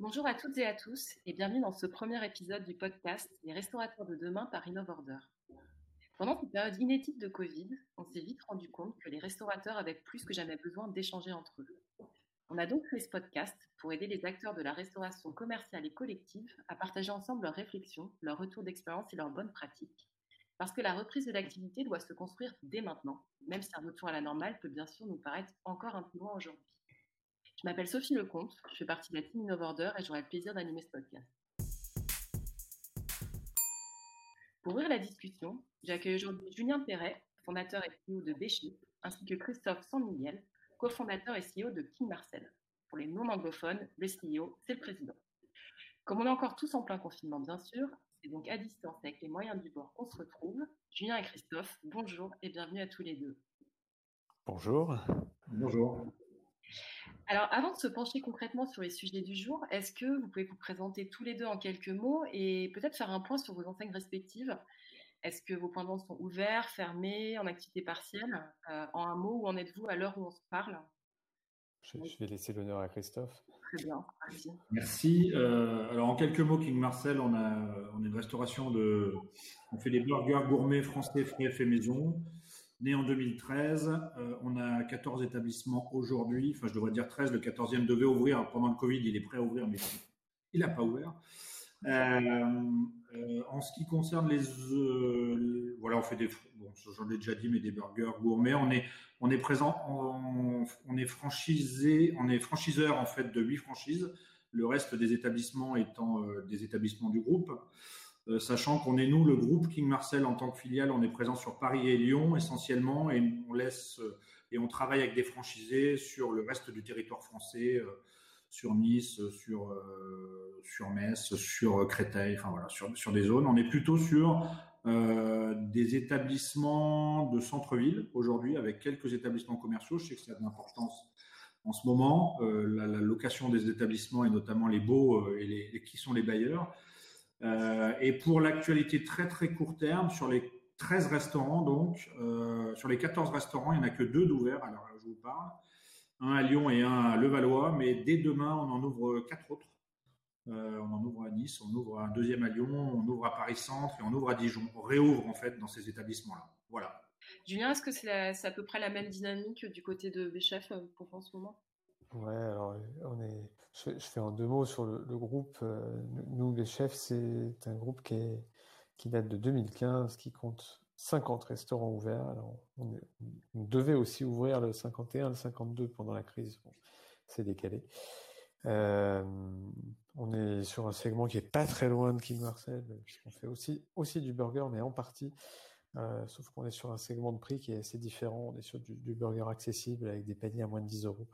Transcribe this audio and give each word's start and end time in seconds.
Bonjour 0.00 0.26
à 0.26 0.32
toutes 0.32 0.56
et 0.56 0.64
à 0.64 0.72
tous 0.72 1.18
et 1.26 1.34
bienvenue 1.34 1.60
dans 1.60 1.74
ce 1.74 1.84
premier 1.84 2.24
épisode 2.24 2.64
du 2.64 2.72
podcast 2.72 3.30
Les 3.44 3.52
restaurateurs 3.52 4.06
de 4.06 4.16
demain 4.16 4.46
par 4.46 4.66
InnovOrder. 4.66 5.18
Pendant 6.16 6.40
cette 6.40 6.52
période 6.52 6.80
inédite 6.80 7.20
de 7.20 7.28
Covid, 7.28 7.68
on 7.98 8.06
s'est 8.06 8.20
vite 8.20 8.40
rendu 8.48 8.70
compte 8.70 8.98
que 8.98 9.10
les 9.10 9.18
restaurateurs 9.18 9.76
avaient 9.76 10.00
plus 10.06 10.24
que 10.24 10.32
jamais 10.32 10.56
besoin 10.56 10.88
d'échanger 10.88 11.32
entre 11.32 11.52
eux. 11.60 11.66
On 12.48 12.56
a 12.56 12.64
donc 12.64 12.84
créé 12.84 12.98
ce 12.98 13.10
podcast 13.10 13.54
pour 13.76 13.92
aider 13.92 14.06
les 14.06 14.24
acteurs 14.24 14.54
de 14.54 14.62
la 14.62 14.72
restauration 14.72 15.32
commerciale 15.32 15.84
et 15.84 15.92
collective 15.92 16.50
à 16.68 16.76
partager 16.76 17.10
ensemble 17.10 17.42
leurs 17.42 17.54
réflexions, 17.54 18.10
leurs 18.22 18.38
retours 18.38 18.62
d'expérience 18.62 19.12
et 19.12 19.16
leurs 19.16 19.28
bonnes 19.28 19.52
pratiques. 19.52 20.08
Parce 20.56 20.72
que 20.72 20.80
la 20.80 20.94
reprise 20.94 21.26
de 21.26 21.32
l'activité 21.32 21.84
doit 21.84 22.00
se 22.00 22.14
construire 22.14 22.54
dès 22.62 22.80
maintenant, 22.80 23.22
même 23.48 23.60
si 23.60 23.70
un 23.74 23.84
retour 23.84 24.08
à 24.08 24.12
la 24.12 24.22
normale 24.22 24.58
peut 24.60 24.70
bien 24.70 24.86
sûr 24.86 25.04
nous 25.04 25.18
paraître 25.18 25.52
encore 25.66 25.94
un 25.94 26.04
peu 26.04 26.16
loin 26.16 26.32
aujourd'hui. 26.32 26.64
Je 27.62 27.68
m'appelle 27.68 27.88
Sophie 27.88 28.14
Lecomte, 28.14 28.56
je 28.70 28.76
fais 28.76 28.86
partie 28.86 29.12
de 29.12 29.18
la 29.18 29.22
team 29.22 29.42
InnovOrder 29.42 29.90
et 29.98 30.02
j'aurai 30.02 30.22
le 30.22 30.26
plaisir 30.26 30.54
d'animer 30.54 30.80
ce 30.80 30.88
podcast. 30.88 31.28
Pour 34.62 34.72
ouvrir 34.72 34.88
la 34.88 34.98
discussion, 34.98 35.62
j'accueille 35.82 36.14
aujourd'hui 36.14 36.50
Julien 36.52 36.80
Perret, 36.80 37.22
fondateur 37.44 37.84
et 37.84 37.90
CEO 37.90 38.22
de 38.22 38.32
Béchip, 38.32 38.82
ainsi 39.02 39.26
que 39.26 39.34
Christophe 39.34 39.86
Sanmiguel, 39.90 40.42
cofondateur 40.78 41.36
et 41.36 41.42
CEO 41.42 41.70
de 41.70 41.82
King 41.82 42.08
Marcel. 42.08 42.50
Pour 42.88 42.96
les 42.96 43.08
non-anglophones, 43.08 43.86
le 43.98 44.06
CEO, 44.06 44.56
c'est 44.62 44.72
le 44.72 44.80
président. 44.80 45.16
Comme 46.04 46.22
on 46.22 46.26
est 46.26 46.30
encore 46.30 46.56
tous 46.56 46.74
en 46.74 46.80
plein 46.80 46.98
confinement, 46.98 47.40
bien 47.40 47.58
sûr, 47.58 47.86
c'est 48.22 48.30
donc 48.30 48.48
à 48.48 48.56
distance 48.56 48.96
avec 49.04 49.20
les 49.20 49.28
moyens 49.28 49.60
du 49.60 49.68
bord 49.68 49.92
qu'on 49.92 50.08
se 50.08 50.16
retrouve. 50.16 50.64
Julien 50.94 51.18
et 51.18 51.22
Christophe, 51.24 51.78
bonjour 51.84 52.34
et 52.40 52.48
bienvenue 52.48 52.80
à 52.80 52.86
tous 52.86 53.02
les 53.02 53.16
deux. 53.16 53.36
Bonjour. 54.46 54.96
Bonjour. 55.48 56.10
Alors, 57.26 57.46
avant 57.52 57.72
de 57.72 57.76
se 57.78 57.86
pencher 57.86 58.20
concrètement 58.20 58.66
sur 58.66 58.82
les 58.82 58.90
sujets 58.90 59.20
du 59.20 59.36
jour, 59.36 59.64
est-ce 59.70 59.92
que 59.92 60.20
vous 60.20 60.26
pouvez 60.26 60.44
vous 60.44 60.56
présenter 60.56 61.08
tous 61.08 61.22
les 61.22 61.34
deux 61.34 61.44
en 61.44 61.58
quelques 61.58 61.88
mots 61.88 62.24
et 62.32 62.72
peut-être 62.74 62.96
faire 62.96 63.10
un 63.10 63.20
point 63.20 63.38
sur 63.38 63.54
vos 63.54 63.66
enseignes 63.68 63.92
respectives? 63.92 64.58
Est-ce 65.22 65.42
que 65.42 65.54
vos 65.54 65.68
points 65.68 65.84
de 65.84 65.88
vente 65.88 66.00
sont 66.06 66.16
ouverts, 66.18 66.68
fermés, 66.70 67.38
en 67.38 67.46
activité 67.46 67.82
partielle? 67.82 68.42
Euh, 68.70 68.86
En 68.94 69.06
un 69.06 69.14
mot, 69.14 69.42
où 69.42 69.46
en 69.46 69.56
êtes-vous 69.56 69.88
à 69.88 69.94
l'heure 69.94 70.16
où 70.18 70.26
on 70.26 70.30
se 70.30 70.40
parle? 70.50 70.78
Je, 71.82 71.98
vais 72.18 72.26
laisser 72.26 72.52
l'honneur 72.52 72.78
à 72.78 72.88
Christophe. 72.88 73.32
Très 73.62 73.84
bien, 73.84 74.04
merci. 74.28 74.50
Merci. 74.70 75.32
Euh, 75.34 75.88
alors, 75.90 76.08
en 76.08 76.16
quelques 76.16 76.40
mots, 76.40 76.58
King 76.58 76.78
Marcel, 76.78 77.20
on, 77.20 77.34
a, 77.34 77.90
on 77.94 78.04
est 78.04 78.08
une 78.08 78.16
restauration 78.16 78.70
de. 78.70 79.14
On 79.72 79.78
fait 79.78 79.90
des 79.90 80.00
burgers 80.00 80.48
gourmets 80.48 80.82
français 80.82 81.24
frais 81.24 81.50
fait 81.50 81.64
maison 81.64 82.20
né 82.80 82.94
en 82.94 83.02
2013. 83.02 83.88
Euh, 83.88 84.34
on 84.42 84.56
a 84.56 84.82
14 84.84 85.22
établissements 85.22 85.94
aujourd'hui. 85.94 86.54
Enfin, 86.56 86.68
je 86.68 86.74
devrais 86.74 86.90
dire 86.90 87.08
13. 87.08 87.32
Le 87.32 87.40
14e 87.40 87.86
devait 87.86 88.04
ouvrir 88.04 88.48
pendant 88.50 88.68
le 88.68 88.74
Covid. 88.74 89.00
Il 89.02 89.16
est 89.16 89.20
prêt 89.20 89.38
à 89.38 89.42
ouvrir, 89.42 89.66
mais 89.66 89.78
il 90.52 90.60
n'a 90.60 90.68
pas 90.68 90.82
ouvert. 90.82 91.14
Euh, 91.86 91.90
euh, 93.14 93.42
en 93.48 93.60
ce 93.60 93.72
qui 93.72 93.86
concerne 93.86 94.28
les, 94.28 94.40
voilà, 95.80 95.96
on 95.96 96.02
fait 96.02 96.16
des, 96.16 96.28
bon, 96.56 96.70
j'en 96.96 97.10
ai 97.10 97.16
déjà 97.16 97.34
dit, 97.34 97.48
mais 97.48 97.60
des 97.60 97.70
burgers 97.70 98.12
gourmets. 98.20 98.54
On 98.54 98.70
est, 98.70 98.84
on 99.20 99.30
est 99.30 99.38
présent, 99.38 99.76
on, 99.88 100.96
est 100.96 101.06
franchisé, 101.06 102.14
on 102.18 102.28
est 102.28 102.38
franchiseur 102.38 102.98
en 102.98 103.06
fait 103.06 103.32
de 103.32 103.40
huit 103.40 103.56
franchises. 103.56 104.12
Le 104.52 104.66
reste 104.66 104.94
des 104.94 105.12
établissements 105.12 105.76
étant 105.76 106.22
des 106.48 106.64
établissements 106.64 107.10
du 107.10 107.20
groupe. 107.20 107.52
Euh, 108.30 108.38
sachant 108.38 108.78
qu'on 108.78 108.96
est 108.96 109.08
nous, 109.08 109.24
le 109.24 109.34
groupe 109.34 109.68
King 109.68 109.88
Marcel 109.88 110.24
en 110.24 110.34
tant 110.34 110.50
que 110.50 110.58
filiale, 110.58 110.92
on 110.92 111.02
est 111.02 111.08
présent 111.08 111.34
sur 111.34 111.58
Paris 111.58 111.88
et 111.88 111.96
Lyon 111.96 112.36
essentiellement, 112.36 113.10
et 113.10 113.22
on 113.48 113.54
laisse 113.54 113.98
euh, 114.00 114.18
et 114.52 114.58
on 114.58 114.68
travaille 114.68 115.00
avec 115.00 115.14
des 115.14 115.22
franchisés 115.22 115.96
sur 115.96 116.32
le 116.32 116.44
reste 116.46 116.70
du 116.70 116.82
territoire 116.82 117.22
français, 117.22 117.76
euh, 117.76 117.86
sur 118.48 118.74
Nice, 118.74 119.20
sur 119.30 119.72
sur 120.64 120.90
Metz, 120.90 121.36
sur 121.36 121.86
Créteil, 121.86 122.36
enfin 122.36 122.50
voilà, 122.50 122.68
sur 122.68 122.96
sur 122.96 123.12
des 123.12 123.22
zones. 123.22 123.46
On 123.46 123.56
est 123.56 123.68
plutôt 123.68 123.96
sur 123.96 124.44
des 124.84 125.94
établissements 125.94 127.30
de 127.30 127.38
centre-ville 127.38 128.08
aujourd'hui, 128.12 128.56
avec 128.56 128.80
quelques 128.80 129.14
établissements 129.14 129.54
commerciaux. 129.54 129.98
Je 129.98 130.06
sais 130.06 130.14
que 130.16 130.20
c'est 130.20 130.40
d'importance 130.40 131.06
en 131.64 131.72
ce 131.72 131.86
moment, 131.86 132.40
la, 132.40 132.86
location 132.88 133.50
des 133.50 133.70
établissements 133.70 134.24
et 134.24 134.30
notamment 134.30 134.66
les 134.66 134.80
beaux 134.80 135.32
et 135.36 135.80
qui 135.86 135.96
sont 135.96 136.12
les 136.12 136.24
bailleurs. 136.24 136.74
Euh, 137.42 137.92
et 138.00 138.12
pour 138.12 138.40
l'actualité 138.40 139.04
très 139.04 139.28
très 139.28 139.52
court 139.54 139.76
terme, 139.76 140.10
sur 140.10 140.28
les 140.28 140.50
13 140.76 141.08
restaurants, 141.08 141.62
donc, 141.62 142.10
euh, 142.20 142.74
sur 142.76 142.88
les 142.88 142.98
14 142.98 143.30
restaurants, 143.30 143.72
il 143.72 143.80
n'y 143.80 143.84
en 143.84 143.88
a 143.88 143.90
que 143.90 144.02
deux 144.02 144.26
d'ouverts, 144.26 144.62
alors 144.64 144.88
je 145.02 145.08
vous 145.08 145.18
parle. 145.22 145.50
Un 146.20 146.34
à 146.34 146.42
Lyon 146.42 146.68
et 146.68 146.82
un 146.82 147.10
à 147.12 147.16
Levallois, 147.16 147.72
mais 147.72 147.94
dès 147.94 148.18
demain, 148.18 148.54
on 148.54 148.70
en 148.70 148.82
ouvre 148.82 149.20
quatre 149.20 149.50
autres. 149.50 149.66
Euh, 150.48 150.78
on 150.80 150.94
en 150.94 151.04
ouvre 151.04 151.24
à 151.24 151.30
Nice, 151.30 151.60
on 151.60 151.72
ouvre 151.74 152.00
un 152.00 152.08
deuxième 152.08 152.42
à 152.42 152.48
Lyon, 152.48 152.68
on 152.70 153.06
ouvre 153.06 153.26
à 153.26 153.36
Paris 153.36 153.56
Centre 153.56 153.94
et 154.00 154.02
on 154.02 154.12
ouvre 154.12 154.30
à 154.30 154.34
Dijon. 154.34 154.62
On 154.74 154.82
réouvre 154.82 155.26
en 155.26 155.34
fait 155.34 155.58
dans 155.58 155.68
ces 155.68 155.88
établissements-là. 155.88 156.44
Voilà. 156.68 157.02
Julien, 157.46 157.70
est-ce 157.70 157.82
que 157.82 157.92
c'est 157.92 158.46
à 158.46 158.50
peu 158.50 158.64
près 158.64 158.80
la 158.80 158.90
même 158.90 159.08
dynamique 159.08 159.66
du 159.66 159.82
côté 159.82 160.10
de 160.10 160.28
Béchef 160.28 160.72
pour 160.96 161.12
en 161.12 161.20
ce 161.20 161.36
moment? 161.36 161.58
Ouais, 162.12 162.34
alors 162.34 162.76
on 163.04 163.20
est. 163.20 163.50
Je, 163.72 163.90
fais 163.98 164.20
en 164.20 164.32
deux 164.32 164.46
mots 164.46 164.64
sur 164.64 164.84
le, 164.84 164.98
groupe. 165.16 165.58
Euh, 165.62 165.80
nous, 166.26 166.52
les 166.54 166.66
chefs, 166.66 166.92
c'est 166.92 167.66
un 167.66 167.74
groupe 167.74 168.02
qui, 168.02 169.08
date 169.08 169.28
de 169.28 169.36
2015, 169.36 170.16
qui 170.16 170.32
compte 170.32 170.80
50 170.96 171.44
restaurants 171.44 171.92
ouverts. 171.92 172.26
Alors, 172.28 172.58
on, 172.78 172.98
devait 173.54 173.94
aussi 173.94 174.24
ouvrir 174.24 174.60
le 174.60 174.72
51, 174.72 175.30
le 175.30 175.34
52 175.36 175.88
pendant 175.88 176.12
la 176.12 176.24
crise. 176.24 176.58
Bon, 176.64 176.74
c'est 177.28 177.44
décalé. 177.44 177.84
Euh, 178.66 179.24
on 180.16 180.32
est 180.34 180.64
sur 180.64 180.88
un 180.88 180.92
segment 180.92 181.28
qui 181.28 181.38
est 181.38 181.40
pas 181.40 181.64
très 181.64 181.88
loin 181.88 182.12
de 182.12 182.20
King 182.20 182.40
Marcel, 182.40 182.84
puisqu'on 183.04 183.30
fait 183.30 183.46
aussi, 183.46 183.84
aussi 183.94 184.20
du 184.20 184.32
burger, 184.32 184.66
mais 184.70 184.80
en 184.80 184.90
partie. 184.90 185.32
Euh, 185.96 186.26
sauf 186.26 186.48
qu'on 186.50 186.66
est 186.66 186.72
sur 186.72 186.90
un 186.90 186.98
segment 186.98 187.32
de 187.32 187.38
prix 187.38 187.60
qui 187.60 187.72
est 187.72 187.78
assez 187.78 187.98
différent. 187.98 188.52
On 188.52 188.58
est 188.58 188.62
sur 188.62 188.80
du, 188.80 188.96
du 188.96 189.14
burger 189.14 189.44
accessible 189.48 190.08
avec 190.08 190.24
des 190.24 190.34
paniers 190.34 190.62
à 190.62 190.66
moins 190.66 190.80
de 190.80 190.88
10 190.88 191.06
euros 191.06 191.28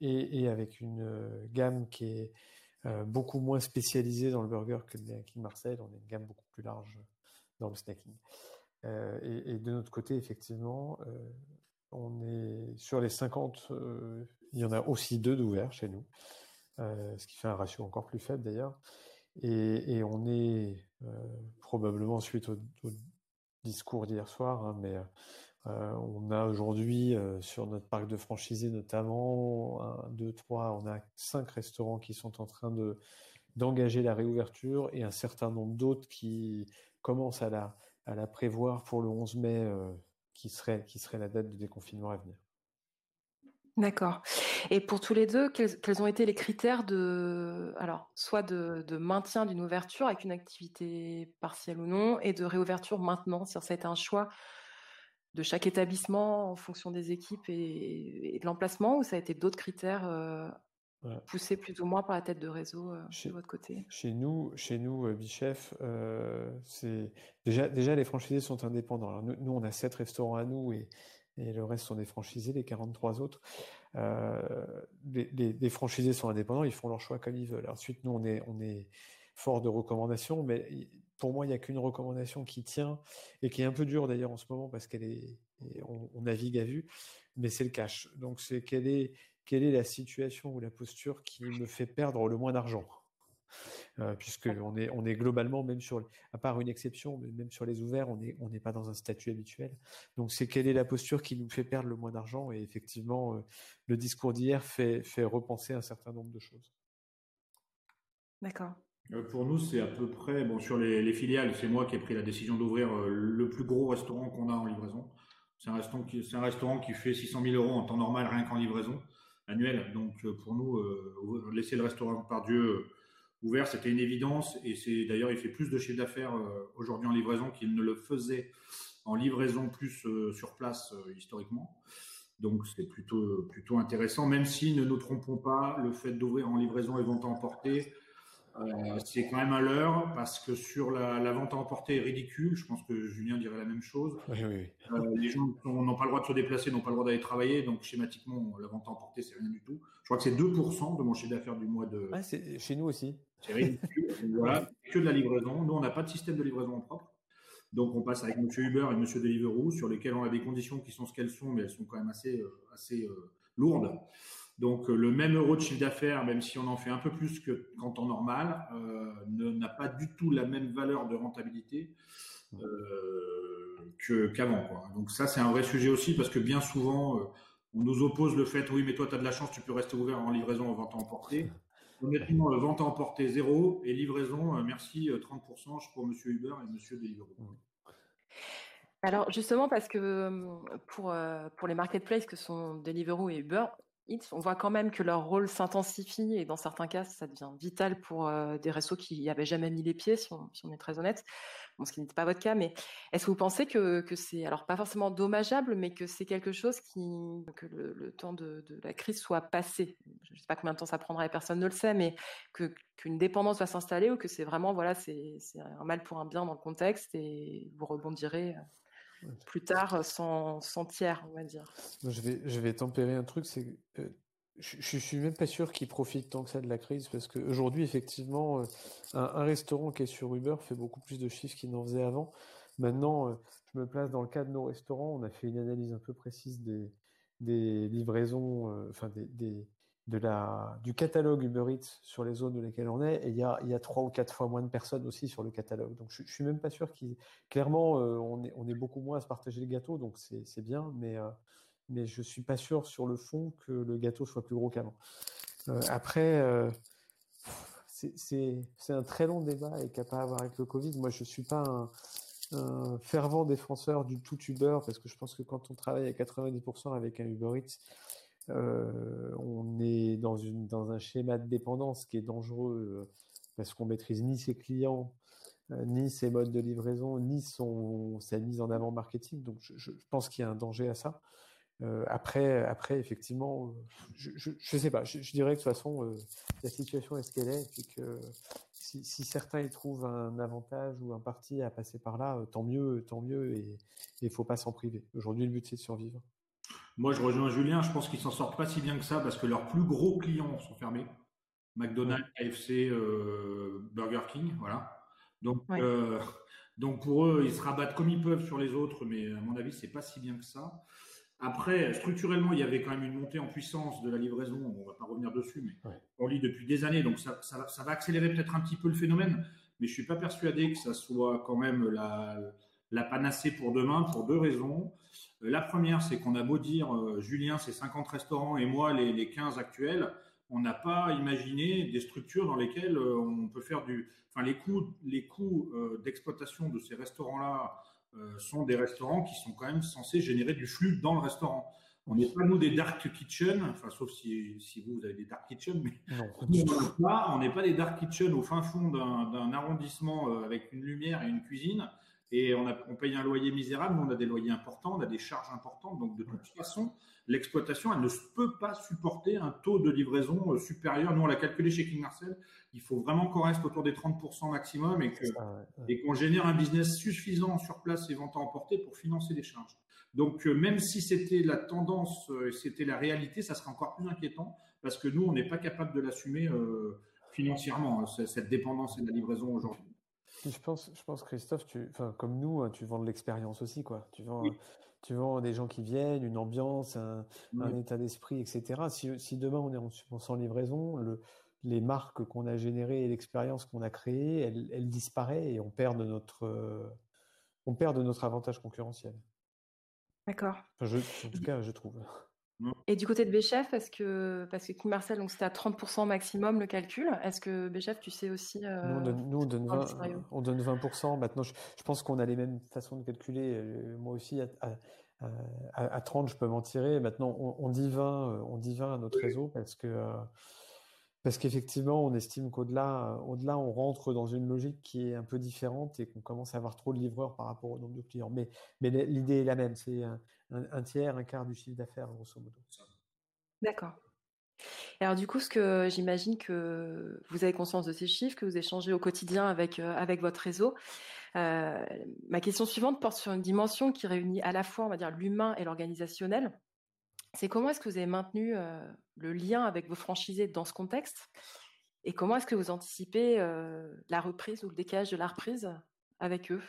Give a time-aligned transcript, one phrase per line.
[0.00, 2.32] et, avec une euh, gamme qui est
[2.86, 5.80] euh, beaucoup moins spécialisée dans le burger que le King Marcel.
[5.80, 6.98] On a une gamme beaucoup plus large
[7.60, 8.14] dans le snacking.
[8.84, 10.98] Euh, et, de notre côté, effectivement,
[11.90, 13.72] on est sur les 50,
[14.52, 16.04] il y en a aussi deux d'ouverts chez nous,
[16.76, 18.78] ce qui fait un ratio encore plus faible d'ailleurs.
[19.40, 20.84] Et, on est
[21.60, 22.58] probablement suite au,
[23.62, 24.98] discours d'hier soir, hein, mais
[25.66, 30.86] euh, on a aujourd'hui euh, sur notre parc de franchisés notamment, un, deux, trois, on
[30.86, 32.98] a cinq restaurants qui sont en train de
[33.56, 36.66] d'engager la réouverture et un certain nombre d'autres qui
[37.02, 39.92] commencent à la, prévoir pour le 11 mai, euh,
[40.32, 42.34] qui, serait, qui serait la date de déconfinement à venir.
[43.76, 44.22] D'accord.
[44.70, 48.96] Et pour tous les deux, quels, ont été les critères de, alors, soit de, de
[48.96, 53.60] maintien d'une ouverture avec une activité partielle ou non, et de réouverture maintenant, si ça
[53.68, 54.28] a été un choix
[55.34, 59.58] de chaque établissement en fonction des équipes et, de l'emplacement ou ça a été d'autres
[59.58, 60.48] critères euh,
[61.26, 63.84] poussés plus ou moins par la tête de réseau euh, chez, de votre côté?
[63.88, 65.74] Chez nous, chez nous, euh, Bichef,
[66.64, 67.12] c'est
[67.44, 69.08] déjà déjà les franchisés sont indépendants.
[69.08, 70.88] Alors nous, on a sept restaurants à nous et,
[71.36, 73.40] et le reste sont des franchisés, les 43 autres.
[75.04, 77.68] Les, les, franchisés sont indépendants, ils font leur choix comme ils veulent.
[77.68, 78.88] Ensuite, nous, on est on est
[79.34, 80.88] fort de recommandations, mais
[81.18, 83.00] pour moi, il n'y a qu'une recommandation qui tient
[83.42, 85.38] et qui est un peu dure d'ailleurs en ce moment parce qu'elle est,
[85.82, 86.86] on, navigue à vue,
[87.36, 88.08] mais c'est le cash.
[88.16, 89.12] Donc, c'est quelle est,
[89.44, 92.84] quelle est la situation ou la posture qui me fait perdre le moins d'argent?
[94.00, 97.52] Euh, puisque on est, on est globalement même sur, à part une exception, mais même
[97.52, 99.76] sur les ouverts, on n'est on n'est pas dans un statut habituel.
[100.16, 102.50] Donc c'est quelle est la posture qui nous fait perdre le moins d'argent?
[102.50, 103.40] Et effectivement euh,
[103.86, 106.74] le discours d'hier fait, fait repenser un certain nombre de choses.
[108.42, 108.74] D'accord.
[109.30, 112.14] Pour nous, c'est à peu près, bon, sur les, filiales, c'est moi qui ai pris
[112.14, 115.10] la décision d'ouvrir le plus gros restaurant qu'on a en livraison.
[115.58, 115.74] C'est un,
[116.40, 119.00] restaurant qui, fait 600 000 euros en temps normal, rien qu'en livraison
[119.46, 119.92] annuelle.
[119.94, 120.82] Donc, pour nous,
[121.52, 122.86] laisser le restaurant par Dieu
[123.42, 124.58] ouvert, c'était une évidence.
[124.64, 126.34] Et c'est d'ailleurs, il fait plus de chiffre d'affaires
[126.76, 128.50] aujourd'hui en livraison qu'il ne le faisait
[129.04, 131.74] en livraison plus sur place historiquement.
[132.40, 136.56] Donc c'est plutôt, plutôt intéressant, même si, ne nous trompons pas, le fait d'ouvrir en
[136.56, 137.92] livraison et vente à emporter,
[138.56, 142.54] euh, c'est quand même à l'heure, parce que sur la, vente à emporter est ridicule,
[142.54, 144.16] je pense que Julien dirait la même chose.
[144.28, 144.64] Euh,
[145.16, 147.62] les gens n'ont pas le droit de se déplacer, n'ont pas le droit d'aller travailler,
[147.62, 149.80] donc schématiquement, la vente à emporter, c'est rien du tout.
[150.02, 152.08] Je crois que c'est 2% de mon chiffre d'affaires du mois de...
[152.58, 153.16] chez nous aussi.
[153.40, 154.14] C'est ridicule.
[154.38, 155.62] voilà, que de la livraison.
[155.64, 157.14] Nous, on n'a pas de système de livraison propre.
[157.72, 160.78] Donc on passe avec Monsieur Uber et Monsieur Deliveroo, sur lesquels on a des conditions
[160.78, 163.90] qui sont ce qu'elles sont, mais elles sont quand même assez, assez euh, lourdes.
[164.58, 167.10] Donc euh, le même euro de chiffre d'affaires, même si on en fait un peu
[167.10, 168.66] plus qu'en temps normal,
[169.26, 171.94] n'a pas du tout la même valeur de rentabilité
[174.34, 174.68] qu'avant.
[174.94, 177.32] Donc ça c'est un vrai sujet aussi parce que bien souvent
[177.74, 179.72] on nous oppose le fait oui mais toi tu as de la chance, tu peux
[179.72, 181.50] rester ouvert en livraison en vente à emporter.
[182.02, 186.96] Honnêtement, vente à emporter zéro et livraison, merci 30% je pour Monsieur Uber et Monsieur
[186.98, 187.34] Deliveroo.
[189.02, 190.30] Alors justement parce que
[190.86, 191.14] pour,
[191.56, 193.66] pour les marketplaces que sont Deliveroo et Uber,
[194.32, 198.00] on voit quand même que leur rôle s'intensifie et dans certains cas, ça devient vital
[198.00, 198.30] pour
[198.62, 201.24] des réseaux qui n'y avaient jamais mis les pieds, si on, est très honnête.
[201.78, 202.72] Bon, ce qui n'était pas votre cas, mais
[203.12, 206.80] est-ce que vous pensez que, c'est, alors pas forcément dommageable, mais que c'est quelque chose
[206.80, 209.96] qui, que le, temps de, la crise soit passé?
[210.22, 212.14] Je ne sais pas combien de temps ça prendra, personne ne le sait, mais
[212.96, 216.26] qu'une dépendance va s'installer ou que c'est vraiment, voilà, c'est, c'est un mal pour un
[216.26, 218.54] bien dans le contexte et vous rebondirez
[219.46, 221.72] plus tard sans, sans tiers, on va dire.
[222.02, 223.66] Je vais, je vais tempérer un truc, c'est
[223.98, 224.08] euh,
[224.58, 227.26] je, je suis même pas sûr qu'il profite tant que ça de la crise parce
[227.26, 228.64] qu'aujourd'hui, effectivement, euh,
[229.14, 232.32] un, restaurant qui est sur Uber fait beaucoup plus de chiffres qu'il n'en faisait avant.
[232.78, 233.34] Maintenant, euh,
[233.72, 235.16] je me place dans le cas de nos restaurants.
[235.18, 236.92] On a fait une analyse un peu précise des,
[237.40, 239.66] des livraisons, enfin des,
[240.06, 243.36] de la, du catalogue Uber Eats sur les zones dans lesquelles on est, et il
[243.36, 245.96] y a, y a trois ou quatre fois moins de personnes aussi sur le catalogue.
[245.96, 247.16] Donc je, je suis même pas sûr qu'il,
[247.48, 250.62] clairement, euh, on, est, on est beaucoup moins à se partager le gâteau, donc c'est
[250.62, 251.30] bien, mais, euh,
[251.88, 254.94] mais je suis pas sûr sur le fond que le gâteau soit plus gros qu'avant.
[255.68, 256.70] Euh, après, euh,
[257.86, 258.60] c'est
[258.90, 260.98] un très long débat et qu'il n'y a pas à voir avec le Covid.
[260.98, 261.90] Moi, je suis pas un,
[262.52, 266.12] un fervent défenseur du tout Uber parce que je pense que quand on travaille à
[266.12, 267.78] 90% avec un Uber Eats,
[268.50, 273.10] euh, on est dans, une, dans un schéma de dépendance qui est dangereux euh,
[273.56, 275.14] parce qu'on maîtrise ni ses clients,
[275.70, 279.42] euh, ni ses modes de livraison, ni son, sa mise en avant marketing.
[279.42, 281.20] Donc, je, pense qu'il y a un danger à ça.
[282.06, 283.74] après, après, effectivement,
[284.14, 285.04] je, je, sais pas.
[285.04, 286.14] Je, dirais que de toute façon,
[286.62, 288.20] la situation est ce qu'elle est, puis que
[288.72, 293.04] si, certains y trouvent un avantage ou un parti à passer par là, tant mieux,
[293.08, 293.76] tant mieux, et
[294.22, 295.04] il faut pas s'en priver.
[295.14, 296.20] Aujourd'hui, le but c'est de survivre.
[296.96, 297.82] Moi, je rejoins Julien.
[297.82, 300.18] Je pense qu'ils s'en sortent pas si bien que ça parce que leurs plus gros
[300.18, 301.06] clients sont fermés.
[301.76, 304.96] McDonald's, KFC, euh, Burger King, voilà.
[305.42, 306.20] Donc, euh,
[306.78, 309.56] donc pour eux, ils se rabattent comme ils peuvent sur les autres, mais à mon
[309.56, 310.84] avis, c'est pas si bien que ça.
[311.40, 314.56] Après, structurellement, il y avait quand même une montée en puissance de la livraison.
[314.78, 317.82] On va pas revenir dessus, mais on lit depuis des années, donc ça, ça, ça
[317.82, 319.44] va accélérer peut-être un petit peu le phénomène.
[319.80, 322.38] Mais je suis pas persuadé que ça soit quand même la,
[322.92, 324.92] la panacée pour demain pour deux raisons.
[325.44, 328.92] Euh, la première, c'est qu'on a beau dire, euh, Julien, c'est 50 restaurants et moi,
[328.92, 330.10] les, 15 actuels,
[330.50, 334.10] on n'a pas imaginé des structures dans lesquelles euh, on peut faire du.
[334.30, 335.70] Enfin, les coûts, les coûts
[336.04, 337.72] d'exploitation de ces restaurants-là
[338.38, 341.72] sont des restaurants qui sont quand même censés générer du flux dans le restaurant.
[342.08, 345.24] On n'est pas nous des dark kitchen, enfin sauf si, si vous, vous avez des
[345.24, 345.92] dark kitchen, mais
[346.40, 351.28] on n'est pas, des dark kitchen au fin fond d'un arrondissement avec une lumière et
[351.28, 351.88] une cuisine
[352.36, 355.00] et on, a, on paye un loyer misérable, mais on a des loyers importants, on
[355.00, 356.00] a des charges importantes.
[356.00, 356.92] Donc, de toute façon,
[357.28, 361.14] l'exploitation, elle ne peut pas supporter un taux de livraison euh, supérieur.
[361.14, 362.36] Nous, on l'a calculé chez King Marcel.
[362.72, 366.54] Il faut vraiment qu'on reste autour des 30% maximum et qu'on et qu'on génère un
[366.54, 369.76] business suffisant sur place et vente à emporter pour financer les charges.
[370.12, 374.08] Donc, euh, même si c'était la tendance, euh, c'était la réalité, ça serait encore plus
[374.08, 376.50] inquiétant parce que nous, on n'est pas capable de l'assumer
[377.32, 379.93] financièrement, hein, cette dépendance et la livraison aujourd'hui.
[380.50, 383.82] Je pense, je pense Christophe, tu, enfin, comme nous, hein, tu vends de l'expérience aussi,
[383.82, 384.08] quoi.
[384.12, 384.44] Tu vends,
[385.02, 387.26] tu vends des gens qui viennent, une ambiance, un,
[387.76, 388.88] état d'esprit, etc.
[388.88, 391.22] Si, si, demain on est en, sans livraison, le,
[391.62, 395.70] les marques qu'on a générées et l'expérience qu'on a créée, elle, elle, disparaît et on
[395.70, 396.96] perd de notre,
[397.66, 399.14] on perd de notre avantage concurrentiel.
[400.26, 400.56] D'accord.
[400.80, 402.00] Enfin, en tout cas, je trouve.
[402.86, 406.60] Et du côté de Béchef, est-ce que, parce que Marcel, donc c'était à 30% maximum
[406.60, 408.60] le calcul, est-ce que Béchef, tu sais aussi.
[408.60, 409.84] nous, on donne, on, donne 20,
[410.30, 411.18] on donne 20%.
[411.18, 411.52] Maintenant, je,
[411.84, 413.60] pense qu'on a les mêmes façons de calculer.
[413.98, 414.48] moi aussi, à,
[415.72, 417.00] à, 30, je peux m'en tirer.
[417.00, 419.88] Maintenant, on, dit 20, on dit 20 à notre réseau parce que.
[421.24, 425.38] Parce qu'effectivement, on estime qu'au-delà, au-delà, on rentre dans une logique qui est un peu
[425.38, 428.28] différente et qu'on commence à avoir trop de livreurs par rapport au nombre de clients.
[428.28, 428.50] Mais,
[428.82, 430.02] mais l'idée est la même, c'est
[430.50, 432.60] un, tiers, un quart du chiffre d'affaires, grosso modo.
[433.62, 433.94] D'accord.
[435.00, 438.58] Alors du coup, ce que j'imagine que vous avez conscience de ces chiffres, que vous
[438.58, 440.74] échangez au quotidien avec, euh, avec votre réseau.
[441.36, 441.84] Euh,
[442.28, 445.10] ma question suivante porte sur une dimension qui réunit à la fois, on va dire,
[445.10, 446.52] l'humain et l'organisationnel
[447.34, 448.54] c'est comment est-ce que vous avez maintenu
[449.16, 451.30] le lien avec vos franchisés dans ce contexte
[452.04, 453.38] et comment est-ce que vous anticipez
[454.08, 455.70] la reprise ou le décalage de la reprise
[456.20, 456.62] avec eux?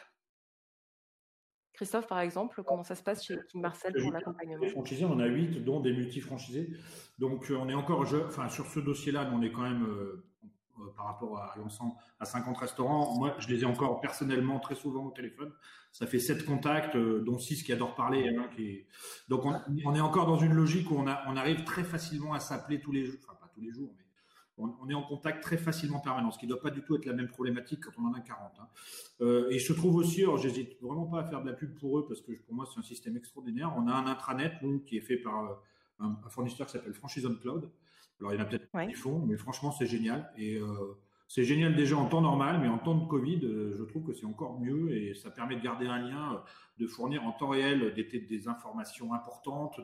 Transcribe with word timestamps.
Christophe, 1.73 2.07
par 2.07 2.21
exemple, 2.21 2.63
comment 2.63 2.83
ça 2.83 2.95
se 2.95 3.03
passe 3.03 3.25
chez 3.25 3.37
King 3.49 3.61
Marcel 3.61 3.93
pour 4.01 4.13
l'accompagnement? 4.13 4.65
franchisés, 4.69 5.03
on 5.03 5.19
a 5.19 5.25
8, 5.25 5.65
dont 5.65 5.81
des 5.81 5.91
multi-franchisés. 5.91 6.69
Donc, 7.19 7.51
on 7.51 7.67
est 7.67 7.73
encore, 7.73 8.05
enfin, 8.25 8.47
sur 8.47 8.65
ce 8.67 8.79
dossier-là, 8.79 9.29
on 9.33 9.41
est 9.41 9.51
quand 9.51 9.63
même, 9.63 9.85
par 10.95 11.05
rapport 11.05 11.37
à 11.37 11.53
l'ensemble 11.57 11.93
à 12.19 12.25
50 12.25 12.57
restaurants. 12.57 13.17
Moi, 13.17 13.35
je 13.39 13.47
les 13.47 13.63
ai 13.63 13.65
encore 13.65 14.01
personnellement 14.01 14.59
très 14.59 14.75
souvent 14.75 15.05
au 15.05 15.11
téléphone. 15.11 15.51
Ça 15.91 16.07
fait 16.07 16.19
7 16.19 16.45
contacts, 16.45 16.95
euh, 16.95 17.23
dont 17.23 17.39
6 17.39 17.63
qui 17.63 17.71
adorent 17.71 17.95
parler. 17.95 18.27
Hein, 18.27 18.49
qui 18.55 18.85
Donc, 19.29 19.43
on, 19.45 19.95
est 19.95 20.01
encore 20.01 20.25
dans 20.25 20.37
une 20.37 20.53
logique 20.53 20.91
où 20.91 20.95
on, 20.95 21.07
arrive 21.07 21.63
très 21.63 21.83
facilement 21.83 22.33
à 22.33 22.39
s'appeler 22.39 22.79
tous 22.79 22.91
les 22.91 23.05
jours, 23.05 23.19
enfin 23.23 23.37
pas 23.39 23.49
tous 23.53 23.61
les 23.61 23.71
jours, 23.71 23.93
mais 23.97 24.03
on, 24.57 24.89
est 24.89 24.93
en 24.93 25.03
contact 25.03 25.43
très 25.43 25.57
facilement 25.57 25.99
permanent, 25.99 26.31
ce 26.31 26.39
qui 26.39 26.45
ne 26.45 26.51
doit 26.51 26.61
pas 26.61 26.69
du 26.69 26.81
tout 26.81 26.95
être 26.95 27.05
la 27.05 27.13
même 27.13 27.27
problématique 27.27 27.81
quand 27.81 27.91
on 28.01 28.07
en 28.07 28.13
a 28.13 28.21
40. 28.21 28.51
Hein. 28.59 28.67
Euh, 29.21 29.49
et 29.49 29.59
je 29.59 29.73
trouve 29.73 29.95
aussi, 29.95 30.23
j'hésite 30.37 30.81
vraiment 30.81 31.05
pas 31.05 31.21
à 31.21 31.23
faire 31.25 31.41
de 31.41 31.49
la 31.49 31.53
pub 31.53 31.77
pour 31.77 31.99
eux, 31.99 32.05
parce 32.07 32.21
que 32.21 32.31
pour 32.31 32.53
moi 32.53 32.65
c'est 32.71 32.79
un 32.79 32.83
système 32.83 33.17
extraordinaire. 33.17 33.73
On 33.77 33.87
a 33.87 33.93
un 33.93 34.07
intranet, 34.07 34.53
qui 34.85 34.97
est 34.97 35.01
fait 35.01 35.17
par 35.17 35.59
un, 35.99 36.17
un 36.23 36.29
fournisseur 36.29 36.67
qui 36.67 36.73
s'appelle 36.73 36.93
Franchise 36.93 37.25
on 37.25 37.35
Cloud, 37.35 37.69
alors, 38.19 38.33
il 38.33 38.37
y 38.37 38.39
en 38.39 38.43
a 38.43 38.45
peut-être 38.45 38.69
qui 38.87 38.93
font, 38.93 39.19
mais 39.25 39.35
franchement, 39.37 39.71
c'est 39.71 39.87
génial. 39.87 40.31
Et 40.37 40.57
euh, 40.57 40.65
c'est 41.27 41.43
génial 41.43 41.75
déjà 41.75 41.97
en 41.97 42.05
temps 42.05 42.21
normal, 42.21 42.59
mais 42.61 42.67
en 42.67 42.77
temps 42.77 42.95
de 42.95 43.07
Covid, 43.07 43.41
euh, 43.43 43.75
je 43.77 43.83
trouve 43.83 44.05
que 44.05 44.13
c'est 44.13 44.25
encore 44.25 44.59
mieux 44.59 44.95
et 44.95 45.13
ça 45.13 45.31
permet 45.31 45.55
de 45.55 45.61
garder 45.61 45.87
un 45.87 45.99
lien, 45.99 46.33
euh, 46.33 46.37
de 46.79 46.87
fournir 46.87 47.23
en 47.23 47.33
temps 47.33 47.49
réel 47.49 47.93
des, 47.93 48.03
des 48.03 48.47
informations 48.47 49.13
importantes, 49.13 49.81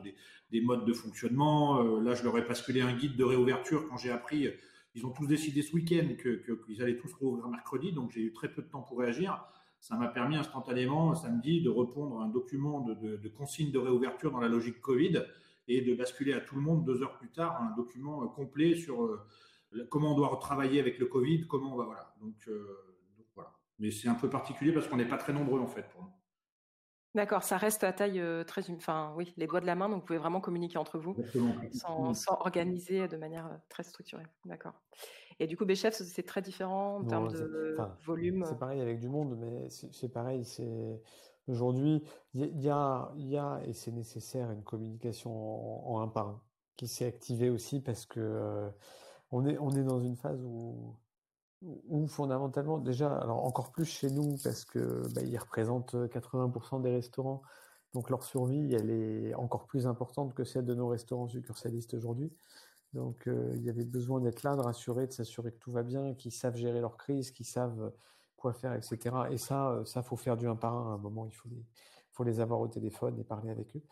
des, 0.50 0.60
modes 0.60 0.86
de 0.86 0.92
fonctionnement. 0.92 1.82
là, 2.00 2.14
je 2.14 2.22
leur 2.24 2.36
ai 2.38 2.42
basculé 2.42 2.80
un 2.80 2.92
guide 2.92 3.16
de 3.16 3.24
réouverture 3.24 3.88
quand 3.88 3.96
j'ai 3.96 4.10
appris. 4.10 4.48
Ils 4.94 5.06
ont 5.06 5.10
tous 5.10 5.26
décidé 5.26 5.62
ce 5.62 5.74
week-end 5.74 6.08
qu'ils 6.20 6.42
que, 6.42 6.82
allaient 6.82 6.98
tous 6.98 7.12
rouvrir 7.14 7.48
mercredi, 7.48 7.92
donc 7.92 8.12
j'ai 8.12 8.20
eu 8.20 8.32
très 8.32 8.52
peu 8.52 8.60
de 8.60 8.68
temps 8.68 8.82
pour 8.82 8.98
réagir. 8.98 9.42
Ça 9.80 9.96
m'a 9.96 10.08
permis 10.08 10.36
instantanément, 10.36 11.14
samedi, 11.14 11.62
de 11.62 11.70
répondre 11.70 12.20
à 12.20 12.24
un 12.24 12.28
document 12.28 12.82
de, 12.82 12.94
de, 12.94 13.16
de 13.16 13.28
consigne 13.28 13.72
de 13.72 13.78
réouverture 13.78 14.30
dans 14.30 14.40
la 14.40 14.48
logique 14.48 14.80
Covid 14.80 15.22
et 15.68 15.80
de 15.80 15.94
basculer 15.94 16.32
à 16.32 16.40
tout 16.40 16.56
le 16.56 16.60
monde 16.60 16.84
deux 16.84 17.02
heures 17.02 17.16
plus 17.18 17.30
tard 17.30 17.60
un 17.62 17.74
document 17.76 18.22
euh, 18.22 18.26
complet 18.26 18.74
sur 18.74 19.04
euh, 19.04 19.20
comment 19.90 20.12
on 20.12 20.16
doit 20.16 20.36
travailler 20.40 20.80
avec 20.80 20.98
le 20.98 21.06
Covid, 21.06 21.46
comment 21.46 21.74
on 21.74 21.76
va 21.76 21.84
voilà. 21.84 22.14
Donc, 22.20 22.34
euh, 22.48 22.66
voilà. 23.34 23.52
Mais 23.78 23.90
c'est 23.90 24.08
un 24.08 24.14
peu 24.14 24.28
particulier 24.28 24.72
parce 24.72 24.88
qu'on 24.88 24.96
n'est 24.96 25.08
pas 25.08 25.18
très 25.18 25.32
nombreux 25.32 25.60
en 25.60 25.66
fait 25.66 25.88
pour 25.90 26.02
nous. 26.02 26.10
D'accord, 27.14 27.42
ça 27.42 27.58
reste 27.58 27.84
à 27.84 27.92
taille 27.92 28.22
très, 28.46 28.70
enfin 28.70 29.12
oui, 29.18 29.34
les 29.36 29.46
doigts 29.46 29.60
de 29.60 29.66
la 29.66 29.74
main, 29.74 29.90
donc 29.90 30.00
vous 30.00 30.06
pouvez 30.06 30.18
vraiment 30.18 30.40
communiquer 30.40 30.78
entre 30.78 30.98
vous 30.98 31.14
sans, 31.72 32.14
sans, 32.14 32.38
organiser 32.40 33.06
de 33.06 33.18
manière 33.18 33.60
très 33.68 33.82
structurée. 33.82 34.24
D'accord. 34.46 34.72
Et 35.38 35.46
du 35.46 35.58
coup, 35.58 35.66
Béchef, 35.66 35.92
c'est 35.92 36.22
très 36.22 36.40
différent 36.40 37.00
en 37.00 37.04
termes 37.04 37.30
de 37.30 37.76
volume. 38.06 38.46
C'est 38.48 38.58
pareil 38.58 38.80
avec 38.80 38.98
du 38.98 39.08
monde, 39.08 39.36
mais 39.38 39.68
c'est 39.68 40.10
pareil, 40.10 40.42
c'est 40.46 41.02
Aujourd'hui, 41.48 42.02
il 42.34 42.60
y, 42.60 42.68
a, 42.68 43.12
et 43.64 43.72
c'est 43.72 43.90
nécessaire, 43.90 44.50
une 44.50 44.62
communication 44.62 45.90
en, 45.90 46.00
un 46.00 46.08
par 46.08 46.28
un 46.28 46.42
qui 46.76 46.88
s'est 46.88 47.06
activée 47.06 47.50
aussi 47.50 47.80
parce 47.80 48.06
que 48.06 48.20
euh, 48.20 48.70
on, 49.30 49.46
est, 49.46 49.58
on 49.58 49.70
est 49.70 49.82
dans 49.82 50.00
une 50.00 50.16
phase 50.16 50.42
où, 50.42 50.96
où 51.62 52.06
fondamentalement, 52.06 52.78
déjà, 52.78 53.14
alors 53.18 53.44
encore 53.44 53.72
plus 53.72 53.84
chez 53.84 54.10
nous 54.10 54.36
parce 54.42 54.64
que 54.64 55.02
bah, 55.14 55.22
ils 55.22 55.38
représentent 55.38 55.94
80% 55.94 56.82
des 56.82 56.90
restaurants, 56.90 57.42
donc 57.92 58.08
leur 58.08 58.22
survie, 58.22 58.74
elle 58.74 58.90
est 58.90 59.34
encore 59.34 59.66
plus 59.66 59.86
importante 59.86 60.34
que 60.34 60.44
celle 60.44 60.64
de 60.64 60.74
nos 60.74 60.88
restaurants 60.88 61.28
succursalistes 61.28 61.94
aujourd'hui. 61.94 62.32
Donc 62.92 63.26
euh, 63.26 63.52
il 63.56 63.62
y 63.62 63.70
avait 63.70 63.84
besoin 63.84 64.20
d'être 64.20 64.42
là, 64.42 64.54
de 64.56 64.60
rassurer, 64.60 65.06
de 65.06 65.12
s'assurer 65.12 65.52
que 65.52 65.58
tout 65.58 65.72
va 65.72 65.82
bien, 65.82 66.14
qu'ils 66.14 66.32
savent 66.32 66.56
gérer 66.56 66.80
leur 66.80 66.96
crise, 66.96 67.30
qu'ils 67.30 67.46
savent 67.46 67.92
quoi 68.42 68.52
faire, 68.52 68.74
etc. 68.74 68.98
Et 69.30 69.38
ça, 69.38 69.70
euh, 69.70 69.84
ça 69.84 70.02
faut 70.02 70.16
faire 70.16 70.36
du 70.36 70.46
un 70.46 70.56
par 70.56 70.74
un. 70.74 70.92
À 70.92 70.94
un 70.94 70.98
moment, 70.98 71.24
il 71.26 71.32
faut 71.32 71.48
les, 71.48 71.64
faut 72.10 72.24
les 72.24 72.40
avoir 72.40 72.60
au 72.60 72.68
téléphone 72.68 73.18
et 73.18 73.24
parler 73.24 73.50
avec 73.50 73.74
eux. 73.76 73.82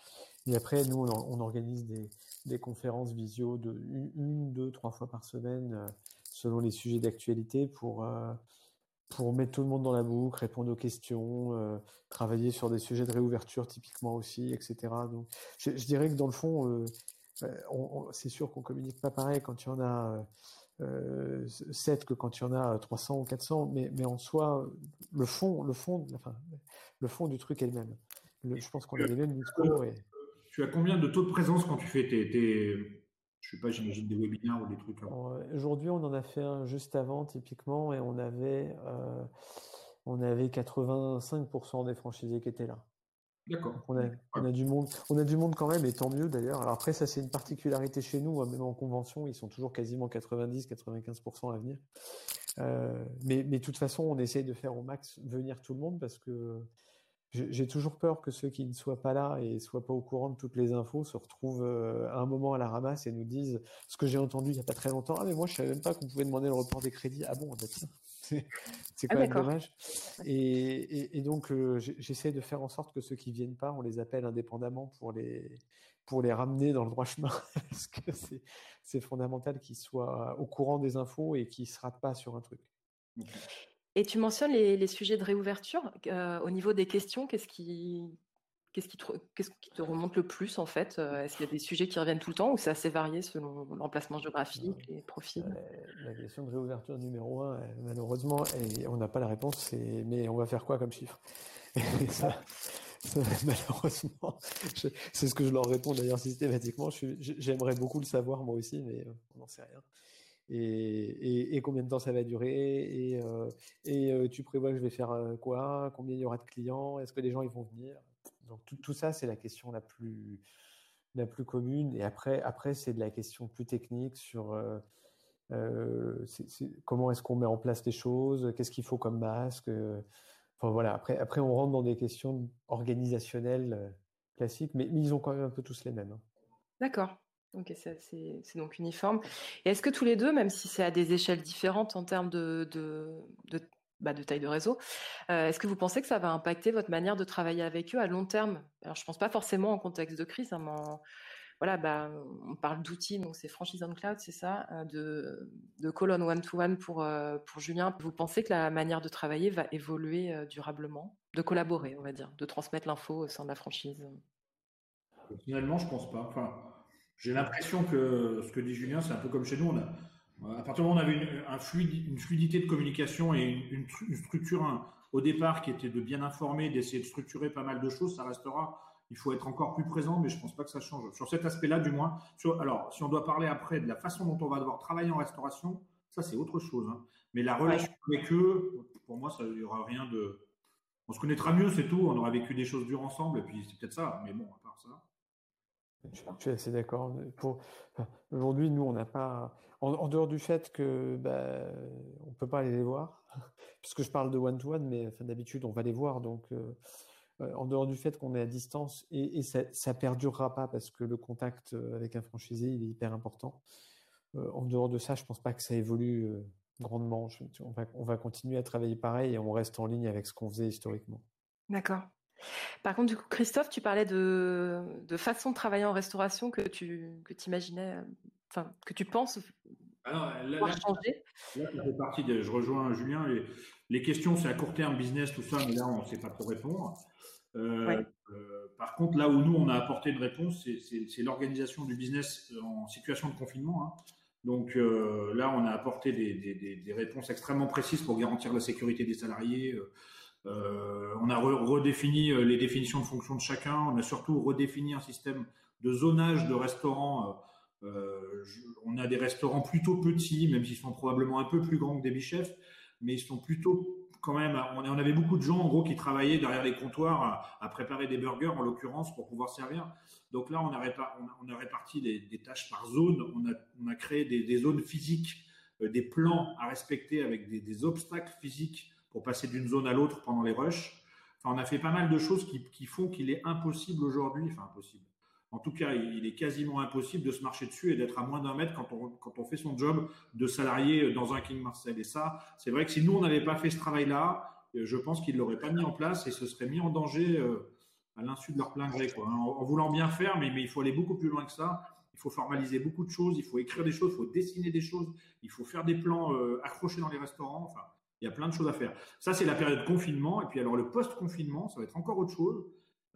Et 0.47 0.57
après, 0.57 0.85
nous, 0.85 0.99
on, 1.07 1.40
organise 1.40 1.87
des, 1.87 2.11
des, 2.47 2.59
conférences 2.59 3.12
visio 3.12 3.57
de 3.57 3.73
une, 4.16 4.52
deux, 4.52 4.71
trois 4.73 4.90
fois 4.90 5.07
par 5.07 5.25
semaine, 5.25 5.75
euh, 5.75 5.87
selon 6.30 6.59
les 6.59 6.71
sujets 6.71 6.99
d'actualité, 6.99 7.66
pour 7.66 8.04
euh, 8.04 8.35
pour 9.09 9.33
mettre 9.33 9.52
tout 9.52 9.62
le 9.62 9.66
monde 9.66 9.83
dans 9.83 9.92
la 9.92 10.04
boucle, 10.04 10.38
répondre 10.38 10.71
aux 10.71 10.76
questions, 10.76 11.80
travailler 12.11 12.52
sur 12.52 12.71
des 12.71 12.78
sujets 12.78 13.04
de 13.04 13.11
réouverture 13.11 13.66
typiquement 13.66 14.14
aussi, 14.14 14.52
etc. 14.52 14.76
Donc, 15.11 15.26
je, 15.59 15.71
dirais 15.73 16.09
que 16.09 16.14
dans 16.14 16.26
le 16.26 16.33
fond, 16.33 16.85
c'est 18.12 18.28
sûr 18.28 18.52
qu'on 18.52 18.62
communique 18.62 19.00
pas 19.00 19.11
pareil 19.11 19.40
quand 19.40 19.64
il 19.64 19.66
y 19.66 19.69
en 19.71 19.80
a 19.80 20.25
7 21.49 22.02
euh, 22.02 22.04
que 22.06 22.14
quand 22.14 22.38
il 22.38 22.40
y 22.42 22.44
en 22.44 22.52
a 22.52 22.78
300 22.78 23.20
ou 23.20 23.25
400, 23.25 23.70
mais, 23.72 23.90
mais 23.96 24.04
en 24.04 24.18
soi, 24.18 24.70
le 25.12 25.26
fond, 25.26 25.62
le 25.62 25.72
fond, 25.72 26.06
enfin, 26.14 26.34
le 27.00 27.08
fond 27.08 27.28
du 27.28 27.38
truc 27.38 27.62
est 27.62 27.66
le 27.66 27.72
même. 27.72 27.96
je 28.44 28.70
pense 28.70 28.87
qu'on 28.87 29.00
a 29.00 29.06
les 29.06 29.16
mêmes 29.16 29.32
discours. 29.32 29.84
Et... 29.84 29.94
Tu 30.50 30.62
as 30.62 30.68
combien 30.68 30.99
de 30.99 31.08
taux 31.08 31.25
de 31.25 31.30
présence 31.30 31.64
quand 31.64 31.76
tu 31.76 31.87
fais 31.87 32.08
tes, 32.08 32.30
tes 32.30 33.00
je 33.40 33.56
sais 33.56 33.60
pas, 33.60 33.70
j'imagine 33.70 34.06
des 34.06 34.16
webinaires 34.16 34.60
ou 34.62 34.66
des 34.66 34.76
trucs 34.76 34.99
Aujourd'hui, 35.54 35.90
on 35.90 36.04
en 36.04 36.12
a 36.12 36.22
fait 36.22 36.42
un 36.42 36.66
juste 36.66 36.94
avant, 36.94 37.25
typiquement, 37.25 37.92
et 37.92 37.99
on 37.99 38.18
avait, 38.18 38.76
euh, 38.87 39.25
on 40.06 40.22
avait 40.22 40.49
85% 40.49 41.87
des 41.87 41.94
franchisés 41.94 42.40
qui 42.40 42.49
étaient 42.49 42.66
là. 42.66 42.84
D'accord. 43.47 43.75
On 43.88 43.97
a, 43.97 44.52
du 44.52 44.64
monde, 44.64 44.88
on 45.09 45.18
a 45.18 45.25
du 45.25 45.37
monde 45.37 45.54
quand 45.56 45.66
même, 45.66 45.85
et 45.85 45.92
tant 45.92 46.09
mieux 46.09 46.28
d'ailleurs. 46.28 46.61
Alors 46.61 46.75
après, 46.75 46.92
ça 46.92 47.06
c'est 47.06 47.20
une 47.20 47.30
particularité 47.30 48.00
chez 48.00 48.20
nous, 48.20 48.40
hein, 48.40 48.47
même 48.47 48.62
en 48.62 48.75
convention, 48.75 49.26
ils 49.26 49.35
sont 49.35 49.49
toujours 49.49 49.73
quasiment 49.73 50.09
90-95% 50.09 51.52
à 51.52 51.59
venir. 51.59 51.76
Euh, 52.59 53.04
mais, 53.25 53.42
de 53.42 53.59
toute 53.59 53.78
façon, 53.78 54.04
on 54.04 54.18
essaye 54.18 54.44
de 54.44 54.54
faire 54.54 54.76
au 54.76 54.82
max 54.82 55.18
venir 55.25 55.61
tout 55.62 55.75
le 55.75 55.80
monde 55.80 55.99
parce 55.99 56.18
que 56.18 56.62
j'ai 57.32 57.68
toujours 57.68 57.97
peur 57.97 58.20
que 58.20 58.32
ceux 58.32 58.50
qui 58.50 58.64
ne 58.64 58.73
soient 58.73 59.00
pas 59.00 59.14
là 59.14 59.38
et 59.40 59.61
soient 59.61 59.87
pas 59.87 59.94
au 59.94 60.00
courant 60.00 60.30
de 60.30 60.37
toutes 60.37 60.56
les 60.56 60.73
infos 60.73 61.04
se 61.04 61.16
retrouvent 61.16 61.62
euh, 61.62 62.09
à 62.11 62.18
un 62.18 62.26
moment 62.26 62.54
à 62.54 62.59
la 62.59 62.68
ramasse 62.68 63.06
et 63.06 63.12
nous 63.12 63.25
disent 63.25 63.61
ce 63.87 63.97
que 63.97 64.06
j'ai 64.06 64.18
entendu 64.18 64.50
il 64.50 64.54
n'y 64.54 64.61
a 64.61 64.64
pas 64.64 64.75
très 64.75 64.90
longtemps. 64.90 65.14
Ah 65.16 65.25
mais 65.25 65.35
moi 65.35 65.47
je 65.47 65.54
savais 65.54 65.68
même 65.68 65.80
pas 65.80 65.94
qu'on 65.94 66.09
pouvait 66.09 66.25
demander 66.25 66.49
le 66.49 66.54
report 66.54 66.80
des 66.80 66.90
crédits. 66.90 67.25
Ah 67.28 67.35
bon, 67.37 67.56
ça 67.56 67.87
c'est 68.96 69.08
ah, 69.10 69.14
quand 69.14 69.18
même 69.18 69.32
dommage. 69.32 69.72
Et, 70.25 71.20
donc, 71.20 71.50
euh, 71.50 71.78
j'essaie 71.78 72.32
de 72.32 72.40
faire 72.40 72.62
en 72.62 72.68
sorte 72.68 72.94
que 72.94 73.00
ceux 73.00 73.16
qui 73.16 73.32
viennent 73.32 73.56
pas, 73.56 73.72
on 73.72 73.82
les 73.82 73.99
appelle 73.99 74.25
indépendamment 74.25 74.88
pour 74.99 75.12
les, 75.12 75.58
pour 76.06 76.22
les 76.22 76.32
ramener 76.32 76.72
dans 76.72 76.84
le 76.84 76.90
droit 76.90 77.04
chemin, 77.04 77.28
parce 77.70 77.87
que 77.87 78.10
c'est 78.82 79.00
fondamental 79.00 79.60
qu'ils 79.60 79.76
soient 79.76 80.38
au 80.38 80.46
courant 80.46 80.78
des 80.78 80.96
infos 80.96 81.34
et 81.37 81.46
qu'ils 81.49 81.68
se 81.68 81.78
ratent 81.80 82.00
pas 82.00 82.14
sur 82.14 82.37
un 82.37 82.40
truc. 82.40 82.60
Et 83.96 84.04
tu 84.04 84.18
mentionnes 84.18 84.52
les, 84.52 84.87
sujets 84.87 85.16
de 85.16 85.25
réouverture. 85.25 85.90
Euh, 86.06 86.38
au 86.40 86.50
niveau 86.50 86.72
des 86.72 86.87
questions, 86.87 87.26
qu'est-ce 87.26 87.49
qui, 87.49 88.02
Qu'est-ce 88.73 88.87
qui, 88.87 88.97
te, 88.97 89.83
remonte 89.83 90.15
le 90.15 90.25
plus 90.25 90.59
en 90.59 90.67
fait 90.67 90.97
euh, 91.00 91.25
Est-ce 91.25 91.37
qu'il 91.37 91.47
y 91.47 91.49
a 91.49 91.53
des 91.53 91.59
sujets 91.59 91.89
qui 91.89 91.99
reviennent 91.99 92.21
tout 92.21 92.31
le 92.31 92.37
temps 92.37 92.53
ou 92.53 92.57
c'est 92.57 92.71
assez 92.71 92.89
varié 92.89 93.21
selon 93.21 93.65
l'emplacement 93.75 94.21
géographique, 94.21 94.87
les 94.89 95.03
profils? 95.03 95.45
La 96.05 96.15
question 96.15 96.45
de 96.45 96.50
réouverture 96.53 96.97
numéro 96.97 97.41
un, 97.41 97.61
malheureusement, 97.83 98.45
et 98.47 98.87
on 98.87 98.97
n'a 98.97 99.09
pas 99.09 99.19
la 99.19 99.27
réponse, 99.27 99.73
mais 99.73 100.29
on 100.29 100.37
va 100.37 100.47
faire 100.47 100.65
quoi 100.65 100.79
comme 100.79 100.93
chiffre? 100.93 101.21
Ça, 102.09 103.25
malheureusement, 103.45 104.39
c'est 105.12 105.27
ce 105.27 105.35
que 105.35 105.45
je 105.45 105.50
leur 105.50 105.65
réponds 105.65 105.95
d'ailleurs 105.95 106.19
systématiquement. 106.19 106.91
J'aimerais 106.91 107.75
beaucoup 107.75 107.99
le 107.99 108.05
savoir 108.05 108.45
moi 108.45 108.55
aussi, 108.55 108.83
mais 108.83 109.00
euh, 109.00 109.12
on 109.35 109.41
n'en 109.41 109.47
sait 109.47 109.62
rien. 109.62 109.83
Et, 110.49 111.61
combien 111.62 111.83
de 111.83 111.89
temps 111.89 111.99
ça 111.99 112.12
va 112.12 112.23
durer? 112.23 113.15
Et, 113.15 113.21
euh, 113.23 114.29
tu 114.29 114.45
prévois 114.45 114.71
que 114.71 114.77
je 114.77 114.83
vais 114.83 114.91
faire 114.91 115.17
quoi? 115.41 115.93
Combien 115.97 116.15
il 116.15 116.21
y 116.21 116.25
aura 116.25 116.37
de 116.37 116.45
clients? 116.45 117.00
Est-ce 117.00 117.12
que 117.12 117.21
les 117.21 117.33
gens 117.33 117.43
ils 117.43 117.50
vont 117.50 117.62
venir? 117.62 117.97
Donc 118.50 118.61
tout, 118.83 118.92
ça, 118.92 119.12
c'est 119.12 119.26
la 119.26 119.37
question 119.37 119.73
la 119.73 119.80
plus, 119.80 120.40
la 121.14 121.25
plus 121.26 121.45
commune. 121.47 121.95
Et 121.95 122.02
après, 122.02 122.42
après 122.42 122.75
c'est 122.75 122.92
de 122.92 123.00
la 123.00 123.11
question 123.11 123.49
plus 123.49 123.64
technique 123.64 124.16
sur 124.16 124.61
comment 126.85 127.11
est-ce 127.11 127.23
qu'on 127.23 127.37
met 127.37 127.47
en 127.47 127.57
place 127.57 127.85
les 127.87 127.92
choses, 127.92 128.52
qu'est-ce 128.57 128.71
qu'il 128.71 128.85
faut 128.85 128.99
comme 128.99 129.19
masque. 129.19 129.71
Enfin 130.59 130.71
voilà. 130.71 130.95
Après, 130.95 131.16
après, 131.19 131.40
on 131.40 131.54
rentre 131.54 131.73
dans 131.73 131.83
des 131.83 131.97
questions 131.97 132.50
organisationnelles 132.69 133.95
classiques, 134.37 134.73
mais, 134.75 134.88
ils 134.92 135.14
ont 135.14 135.19
quand 135.19 135.33
même 135.33 135.45
un 135.45 135.50
peu 135.50 135.62
tous 135.62 135.85
les 135.85 135.92
mêmes. 135.92 136.12
Hein. 136.12 136.21
D'accord. 136.80 137.16
Ok, 137.52 137.73
c'est 137.75 138.57
donc 138.57 138.78
uniforme. 138.78 139.21
Et 139.64 139.71
est-ce 139.71 139.83
que 139.83 139.90
tous 139.90 140.04
les 140.04 140.14
deux, 140.14 140.33
même 140.33 140.50
si 140.50 140.69
c'est 140.69 140.85
à 140.85 140.92
des 140.92 141.12
échelles 141.12 141.42
différentes 141.42 141.97
en 141.97 142.04
termes 142.04 142.30
de, 142.30 142.69
de, 142.71 143.61
bah, 144.00 144.14
taille 144.14 144.40
de 144.40 144.49
réseau, 144.49 144.78
est-ce 145.28 145.59
que 145.59 145.66
vous 145.66 145.76
pensez 145.76 146.00
que 146.00 146.09
ça 146.09 146.19
va 146.19 146.30
impacter 146.30 146.73
votre 146.73 146.90
manière 146.90 147.16
de 147.16 147.25
travailler 147.25 147.62
avec 147.62 147.95
eux 147.95 147.99
à 147.99 148.07
long 148.07 148.26
terme? 148.26 148.62
Alors, 148.85 148.97
je 148.97 149.04
pense 149.04 149.19
pas 149.19 149.28
forcément 149.28 149.73
en 149.73 149.78
contexte 149.78 150.19
de 150.19 150.25
crise, 150.25 150.52
hein, 150.52 151.00
voilà, 151.61 151.76
bah, 151.76 152.11
on 152.49 152.57
parle 152.57 152.80
d'outils, 152.80 153.19
donc 153.19 153.37
c'est 153.37 153.49
Franchise 153.49 153.83
on 153.83 153.92
Cloud, 153.92 154.19
c'est 154.19 154.33
ça, 154.33 154.66
de, 154.90 155.52
de 155.78 155.90
colonne 155.90 156.23
one-to-one 156.23 156.78
pour, 156.78 157.07
pour 157.45 157.61
Julien. 157.61 157.95
Vous 158.00 158.12
pensez 158.12 158.42
que 158.42 158.49
la 158.49 158.71
manière 158.71 159.02
de 159.02 159.11
travailler 159.11 159.50
va 159.50 159.66
évoluer 159.71 160.35
durablement, 160.47 161.19
de 161.35 161.42
collaborer, 161.42 161.97
on 161.99 162.02
va 162.02 162.12
dire, 162.12 162.33
de 162.38 162.47
transmettre 162.47 162.88
l'info 162.88 163.14
au 163.14 163.28
sein 163.28 163.42
de 163.42 163.50
la 163.50 163.54
franchise? 163.54 164.02
Personnellement, 165.28 165.76
je 165.76 165.87
pense 165.87 166.11
pas. 166.11 166.23
Enfin, 166.23 166.50
j'ai 167.19 167.35
l'impression 167.35 167.85
que 167.85 168.40
ce 168.42 168.50
que 168.52 168.61
dit 168.61 168.73
Julien, 168.73 169.02
c'est 169.02 169.12
un 169.12 169.16
peu 169.16 169.28
comme 169.28 169.45
chez 169.45 169.59
nous. 169.59 169.69
On 169.69 169.76
a, 169.76 169.85
à 170.49 170.62
partir 170.62 170.76
du 170.76 170.82
moment 170.82 170.94
où 170.94 170.99
on 170.99 171.02
avait 171.02 171.14
une, 171.14 171.44
un 171.49 171.59
une 172.09 172.18
fluidité 172.18 172.61
de 172.61 172.66
communication 172.66 173.35
et 173.35 173.68
une, 173.70 173.87
une 174.09 174.16
structure 174.16 174.90
au 175.12 175.20
départ 175.20 175.62
qui 175.62 175.70
était 175.70 175.88
de 175.88 176.00
bien 176.00 176.23
informer, 176.23 176.70
d'essayer 176.70 177.00
de 177.00 177.06
structurer 177.06 177.50
pas 177.50 177.62
mal 177.62 177.80
de 177.80 177.88
choses, 177.88 178.16
ça 178.16 178.25
restera. 178.25 178.80
Il 179.11 179.18
faut 179.18 179.32
être 179.32 179.49
encore 179.49 179.75
plus 179.75 179.85
présent, 179.85 180.20
mais 180.20 180.28
je 180.28 180.37
ne 180.37 180.42
pense 180.42 180.54
pas 180.54 180.62
que 180.62 180.70
ça 180.70 180.78
change. 180.78 181.12
Sur 181.12 181.28
cet 181.28 181.44
aspect-là, 181.44 181.80
du 181.80 181.90
moins. 181.90 182.18
alors, 182.61 182.92
si 182.92 183.02
on 183.02 183.09
doit 183.09 183.25
parler 183.25 183.49
après 183.49 183.80
de 183.80 183.88
la 183.88 183.97
façon 183.97 184.25
dont 184.25 184.38
on 184.40 184.49
va 184.49 184.61
devoir 184.61 184.78
travailler 184.78 185.11
en 185.11 185.16
restauration, 185.16 185.82
ça, 186.11 186.23
c'est 186.23 186.37
autre 186.37 186.61
chose. 186.61 186.88
Hein. 186.88 187.04
Mais 187.35 187.42
la 187.42 187.56
relation 187.56 187.92
avec 188.09 188.32
eux, 188.32 188.88
pour 189.06 189.16
moi, 189.16 189.30
ça, 189.30 189.44
il 189.44 189.54
n'y 189.54 189.62
aura 189.62 189.85
rien 189.85 190.06
de. 190.06 190.47
On 191.09 191.12
se 191.12 191.18
connaîtra 191.18 191.52
mieux, 191.52 191.68
c'est 191.70 191.88
tout. 191.88 192.02
On 192.02 192.16
aura 192.16 192.30
vécu 192.30 192.54
des 192.54 192.64
choses 192.64 192.87
dures 192.87 193.02
ensemble, 193.02 193.40
et 193.40 193.42
puis 193.42 193.64
c'est 193.64 193.78
peut-être 193.78 193.94
ça. 193.94 194.23
Mais 194.25 194.32
bon, 194.32 194.44
à 194.44 194.61
part 194.62 194.78
ça. 194.78 194.88
Je, 196.12 196.23
suis 196.38 196.50
assez 196.50 196.73
d'accord. 196.73 197.14
Aujourd'hui, 198.33 198.71
nous, 198.71 198.83
on 198.83 198.92
n'a 198.92 199.04
pas, 199.04 199.54
en, 199.80 200.09
dehors 200.09 200.28
du 200.28 200.38
fait 200.38 200.73
que 200.73 201.16
bah, 201.16 201.61
on 202.26 202.33
peut 202.33 202.49
pas 202.49 202.61
aller 202.61 202.73
les 202.73 202.83
voir, 202.83 203.23
puisque 203.83 204.02
je 204.02 204.11
parle 204.11 204.30
de 204.30 204.38
one-to-one, 204.38 204.88
mais 204.88 205.09
enfin, 205.09 205.25
d'habitude, 205.25 205.64
on 205.64 205.73
va 205.73 205.83
les 205.83 205.92
voir. 205.92 206.21
Donc, 206.21 206.47
euh, 206.52 206.73
euh, 207.40 207.52
en 207.54 207.66
dehors 207.66 207.87
du 207.87 207.97
fait 207.97 208.19
qu'on 208.19 208.35
est 208.35 208.40
à 208.40 208.47
distance, 208.47 209.07
et, 209.11 209.42
ça, 209.42 209.62
ne 209.62 209.92
perdurera 209.92 210.54
pas 210.54 210.69
parce 210.69 210.90
que 210.90 211.04
le 211.04 211.16
contact 211.16 211.75
euh, 211.75 211.97
avec 211.97 212.16
un 212.16 212.23
franchisé, 212.23 212.69
il 212.69 212.83
est 212.83 212.88
hyper 212.88 213.12
important. 213.12 213.62
en 214.35 214.64
dehors 214.64 214.88
de 214.88 214.99
ça, 214.99 215.14
je 215.14 215.25
pense 215.25 215.40
pas 215.40 215.52
que 215.52 215.62
ça 215.62 215.75
évolue 215.75 216.30
grandement. 216.80 217.28
on, 217.61 217.71
va, 217.71 217.87
on 217.95 218.04
va 218.04 218.16
continuer 218.16 218.57
à 218.57 218.62
travailler 218.62 218.97
pareil 218.97 219.35
et 219.35 219.38
on 219.38 219.52
reste 219.52 219.78
en 219.80 219.87
ligne 219.87 220.09
avec 220.09 220.26
ce 220.26 220.33
qu'on 220.33 220.49
faisait 220.49 220.69
historiquement. 220.69 221.21
D'accord. 221.69 222.02
Par 222.82 222.94
contre, 222.94 223.09
du 223.09 223.16
coup, 223.16 223.26
Christophe, 223.28 223.68
tu 223.68 223.80
parlais 223.80 224.04
de, 224.04 224.82
façon 225.16 225.50
de 225.50 225.54
travailler 225.54 225.85
en 225.85 225.92
restauration 225.92 226.50
que 226.50 226.62
tu 226.62 227.11
que 227.25 227.35
imaginais, 227.47 227.97
enfin, 228.50 228.73
que 228.87 228.94
tu 228.94 229.04
penses 229.04 229.38
Alors, 230.04 230.32
là, 230.44 230.59
changer. 230.82 231.23
Là, 231.56 231.85
partie 231.99 232.25
de, 232.25 232.42
je 232.42 232.50
rejoins 232.50 232.92
Julien, 232.94 233.26
les, 233.26 233.44
les 233.90 234.02
questions, 234.02 234.37
c'est 234.37 234.49
à 234.49 234.54
court 234.54 234.73
terme, 234.73 234.97
business, 234.97 235.32
tout 235.32 235.42
ça, 235.42 235.59
mais 235.66 235.75
là, 235.75 235.87
on 235.87 236.02
ne 236.02 236.06
sait 236.06 236.20
pas 236.20 236.30
trop 236.30 236.47
répondre. 236.47 236.97
Euh, 237.56 238.02
euh, 238.30 238.68
par 238.78 238.94
contre, 238.94 239.18
là 239.18 239.28
où 239.28 239.42
nous, 239.42 239.54
on 239.54 239.68
a 239.68 239.75
apporté 239.75 240.11
une 240.11 240.18
réponse, 240.18 240.66
c'est 241.09 241.23
l'organisation 241.23 241.85
du 241.85 241.97
business 241.97 242.52
en 242.62 242.87
situation 242.87 243.28
de 243.28 243.35
confinement. 243.35 243.85
Hein. 243.85 244.02
Donc 244.44 244.76
euh, 244.76 245.35
là, 245.35 245.52
on 245.54 245.66
a 245.66 245.70
apporté 245.70 246.12
des, 246.12 246.35
des, 246.35 246.76
des, 246.76 246.92
réponses 246.92 247.28
extrêmement 247.28 247.66
précises 247.66 248.02
pour 248.02 248.18
garantir 248.18 248.52
la 248.52 248.61
sécurité 248.61 249.04
des 249.04 249.14
salariés, 249.14 249.78
euh, 250.47 251.14
on 251.20 251.28
a 251.28 251.37
redéfini 251.37 252.30
euh, 252.30 252.45
les 252.45 252.56
définitions 252.56 253.00
de 253.00 253.04
fonction 253.04 253.34
de 253.34 253.41
chacun. 253.41 253.76
On 253.93 253.97
a 253.97 254.02
surtout 254.02 254.41
redéfini 254.41 254.95
un 254.95 255.00
système 255.00 255.47
de 255.82 255.93
zonage 255.93 256.49
de 256.49 256.54
restaurants. 256.54 257.43
Euh, 257.82 258.45
on 258.84 258.99
a 258.99 259.06
des 259.06 259.17
restaurants 259.17 259.60
plutôt 259.60 259.97
petits, 259.97 260.49
même 260.49 260.65
s'ils 260.65 260.76
sont 260.76 260.93
probablement 260.93 261.38
un 261.38 261.45
peu 261.45 261.60
plus 261.60 261.78
grands 261.78 261.99
que 261.99 262.02
des 262.02 262.10
bichefs, 262.10 262.54
mais 263.00 263.15
ils 263.15 263.19
sont 263.19 263.38
plutôt 263.38 263.97
quand 264.23 264.38
même. 264.38 264.60
On, 264.76 264.99
avait 264.99 265.15
beaucoup 265.15 265.38
de 265.38 265.43
gens 265.43 265.58
en 265.58 265.69
gros 265.69 265.82
qui 265.82 265.97
travaillaient 265.97 266.38
derrière 266.38 266.62
les 266.62 266.75
comptoirs 266.75 267.58
à, 267.60 267.69
préparer 267.69 268.06
des 268.06 268.19
burgers 268.19 268.49
en 268.49 268.62
l'occurrence 268.62 269.15
pour 269.15 269.28
pouvoir 269.28 269.49
servir. 269.49 269.91
Donc 270.32 270.50
là, 270.50 270.62
on 270.62 270.73
a, 270.73 271.56
réparti, 271.56 272.02
des, 272.02 272.43
tâches 272.43 272.69
par 272.69 272.86
zone. 272.86 273.23
On 273.34 273.88
a, 273.88 273.95
créé 273.95 274.26
des, 274.26 274.58
zones 274.58 274.82
physiques, 274.82 275.45
des 275.80 276.02
plans 276.02 276.54
à 276.58 276.69
respecter 276.69 277.23
avec 277.23 277.49
des 277.49 277.84
obstacles 277.84 278.32
physiques 278.43 278.93
pour 279.10 279.23
passer 279.23 279.49
d'une 279.49 279.68
zone 279.68 279.86
à 279.86 279.92
l'autre 279.92 280.23
pendant 280.23 280.42
les 280.42 280.52
rushs. 280.52 281.02
Enfin, 281.42 281.54
on 281.54 281.58
a 281.58 281.64
fait 281.64 281.78
pas 281.78 281.90
mal 281.90 282.10
de 282.10 282.18
choses 282.18 282.46
qui, 282.46 282.86
font 282.86 283.08
qu'il 283.08 283.30
est 283.30 283.40
impossible 283.44 284.04
aujourd'hui, 284.04 284.44
enfin 284.50 284.68
impossible. 284.70 285.04
En 285.52 285.58
tout 285.58 285.73
cas, 285.73 285.94
il 285.94 286.25
est 286.26 286.34
quasiment 286.34 286.80
impossible 286.80 287.25
de 287.25 287.32
se 287.32 287.42
marcher 287.42 287.66
dessus 287.66 287.92
et 287.92 287.96
d'être 287.96 288.18
à 288.18 288.26
moins 288.26 288.40
d'un 288.40 288.54
mètre 288.54 288.73
quand 288.75 288.92
on, 288.92 289.08
quand 289.08 289.38
on 289.38 289.44
fait 289.44 289.56
son 289.56 289.76
job 289.76 290.08
de 290.34 290.46
salarié 290.46 291.12
dans 291.12 291.34
un 291.34 291.40
King 291.40 291.60
Marcel. 291.60 291.99
Et 291.99 292.04
ça, 292.04 292.38
c'est 292.56 292.70
vrai 292.70 292.84
que 292.84 292.92
si 292.92 293.02
nous, 293.02 293.16
on 293.16 293.20
n'avait 293.20 293.42
pas 293.42 293.56
fait 293.56 293.70
ce 293.70 293.78
travail-là, 293.78 294.50
euh, 294.75 294.86
je 294.86 294.96
pense 294.96 295.20
qu'ils 295.23 295.34
ne 295.34 295.38
l'auraient 295.38 295.58
pas 295.58 295.70
mis 295.70 295.84
en 295.84 295.92
place 295.92 296.26
et 296.26 296.30
se 296.30 296.46
seraient 296.46 296.68
mis 296.68 296.80
en 296.80 296.90
danger 296.90 297.38
euh, 297.38 297.73
à 298.16 298.23
l'insu 298.23 298.52
de 298.52 298.58
leur 298.58 298.73
plein 298.73 298.88
gré. 298.88 299.08
Quoi. 299.08 299.26
En, 299.26 299.64
voulant 299.64 299.90
bien 299.90 300.08
faire, 300.08 300.38
mais, 300.38 300.50
mais 300.50 300.62
il 300.62 300.68
faut 300.68 300.80
aller 300.80 300.92
beaucoup 300.92 301.16
plus 301.16 301.28
loin 301.28 301.44
que 301.44 301.52
ça. 301.52 301.82
Il 302.14 302.18
faut 302.18 302.30
formaliser 302.30 302.78
beaucoup 302.78 303.04
de 303.04 303.10
choses, 303.10 303.38
il 303.38 303.44
faut 303.44 303.58
écrire 303.58 303.82
des 303.82 303.92
choses, 303.92 304.12
il 304.12 304.16
faut 304.16 304.30
dessiner 304.30 304.70
des 304.70 304.82
choses, 304.82 305.08
il 305.42 305.50
faut 305.50 305.64
faire 305.64 305.84
des 305.84 305.94
plans 305.94 306.34
euh, 306.34 306.60
accrochés 306.64 307.00
dans 307.00 307.08
les 307.08 307.18
restaurants. 307.18 307.64
Enfin, 307.70 307.80
il 308.21 308.26
y 308.26 308.28
a 308.28 308.30
plein 308.30 308.49
de 308.49 308.52
choses 308.52 308.69
à 308.69 308.73
faire. 308.73 308.93
Ça, 309.19 309.33
c'est 309.33 309.45
la 309.45 309.54
période 309.54 309.80
de 309.80 309.87
confinement. 309.87 310.43
Et 310.43 310.47
puis, 310.47 310.61
alors, 310.61 310.76
le 310.76 310.91
post-confinement, 310.91 311.69
ça 311.69 311.78
va 311.78 311.85
être 311.85 311.97
encore 311.97 312.19
autre 312.19 312.35
chose. 312.35 312.65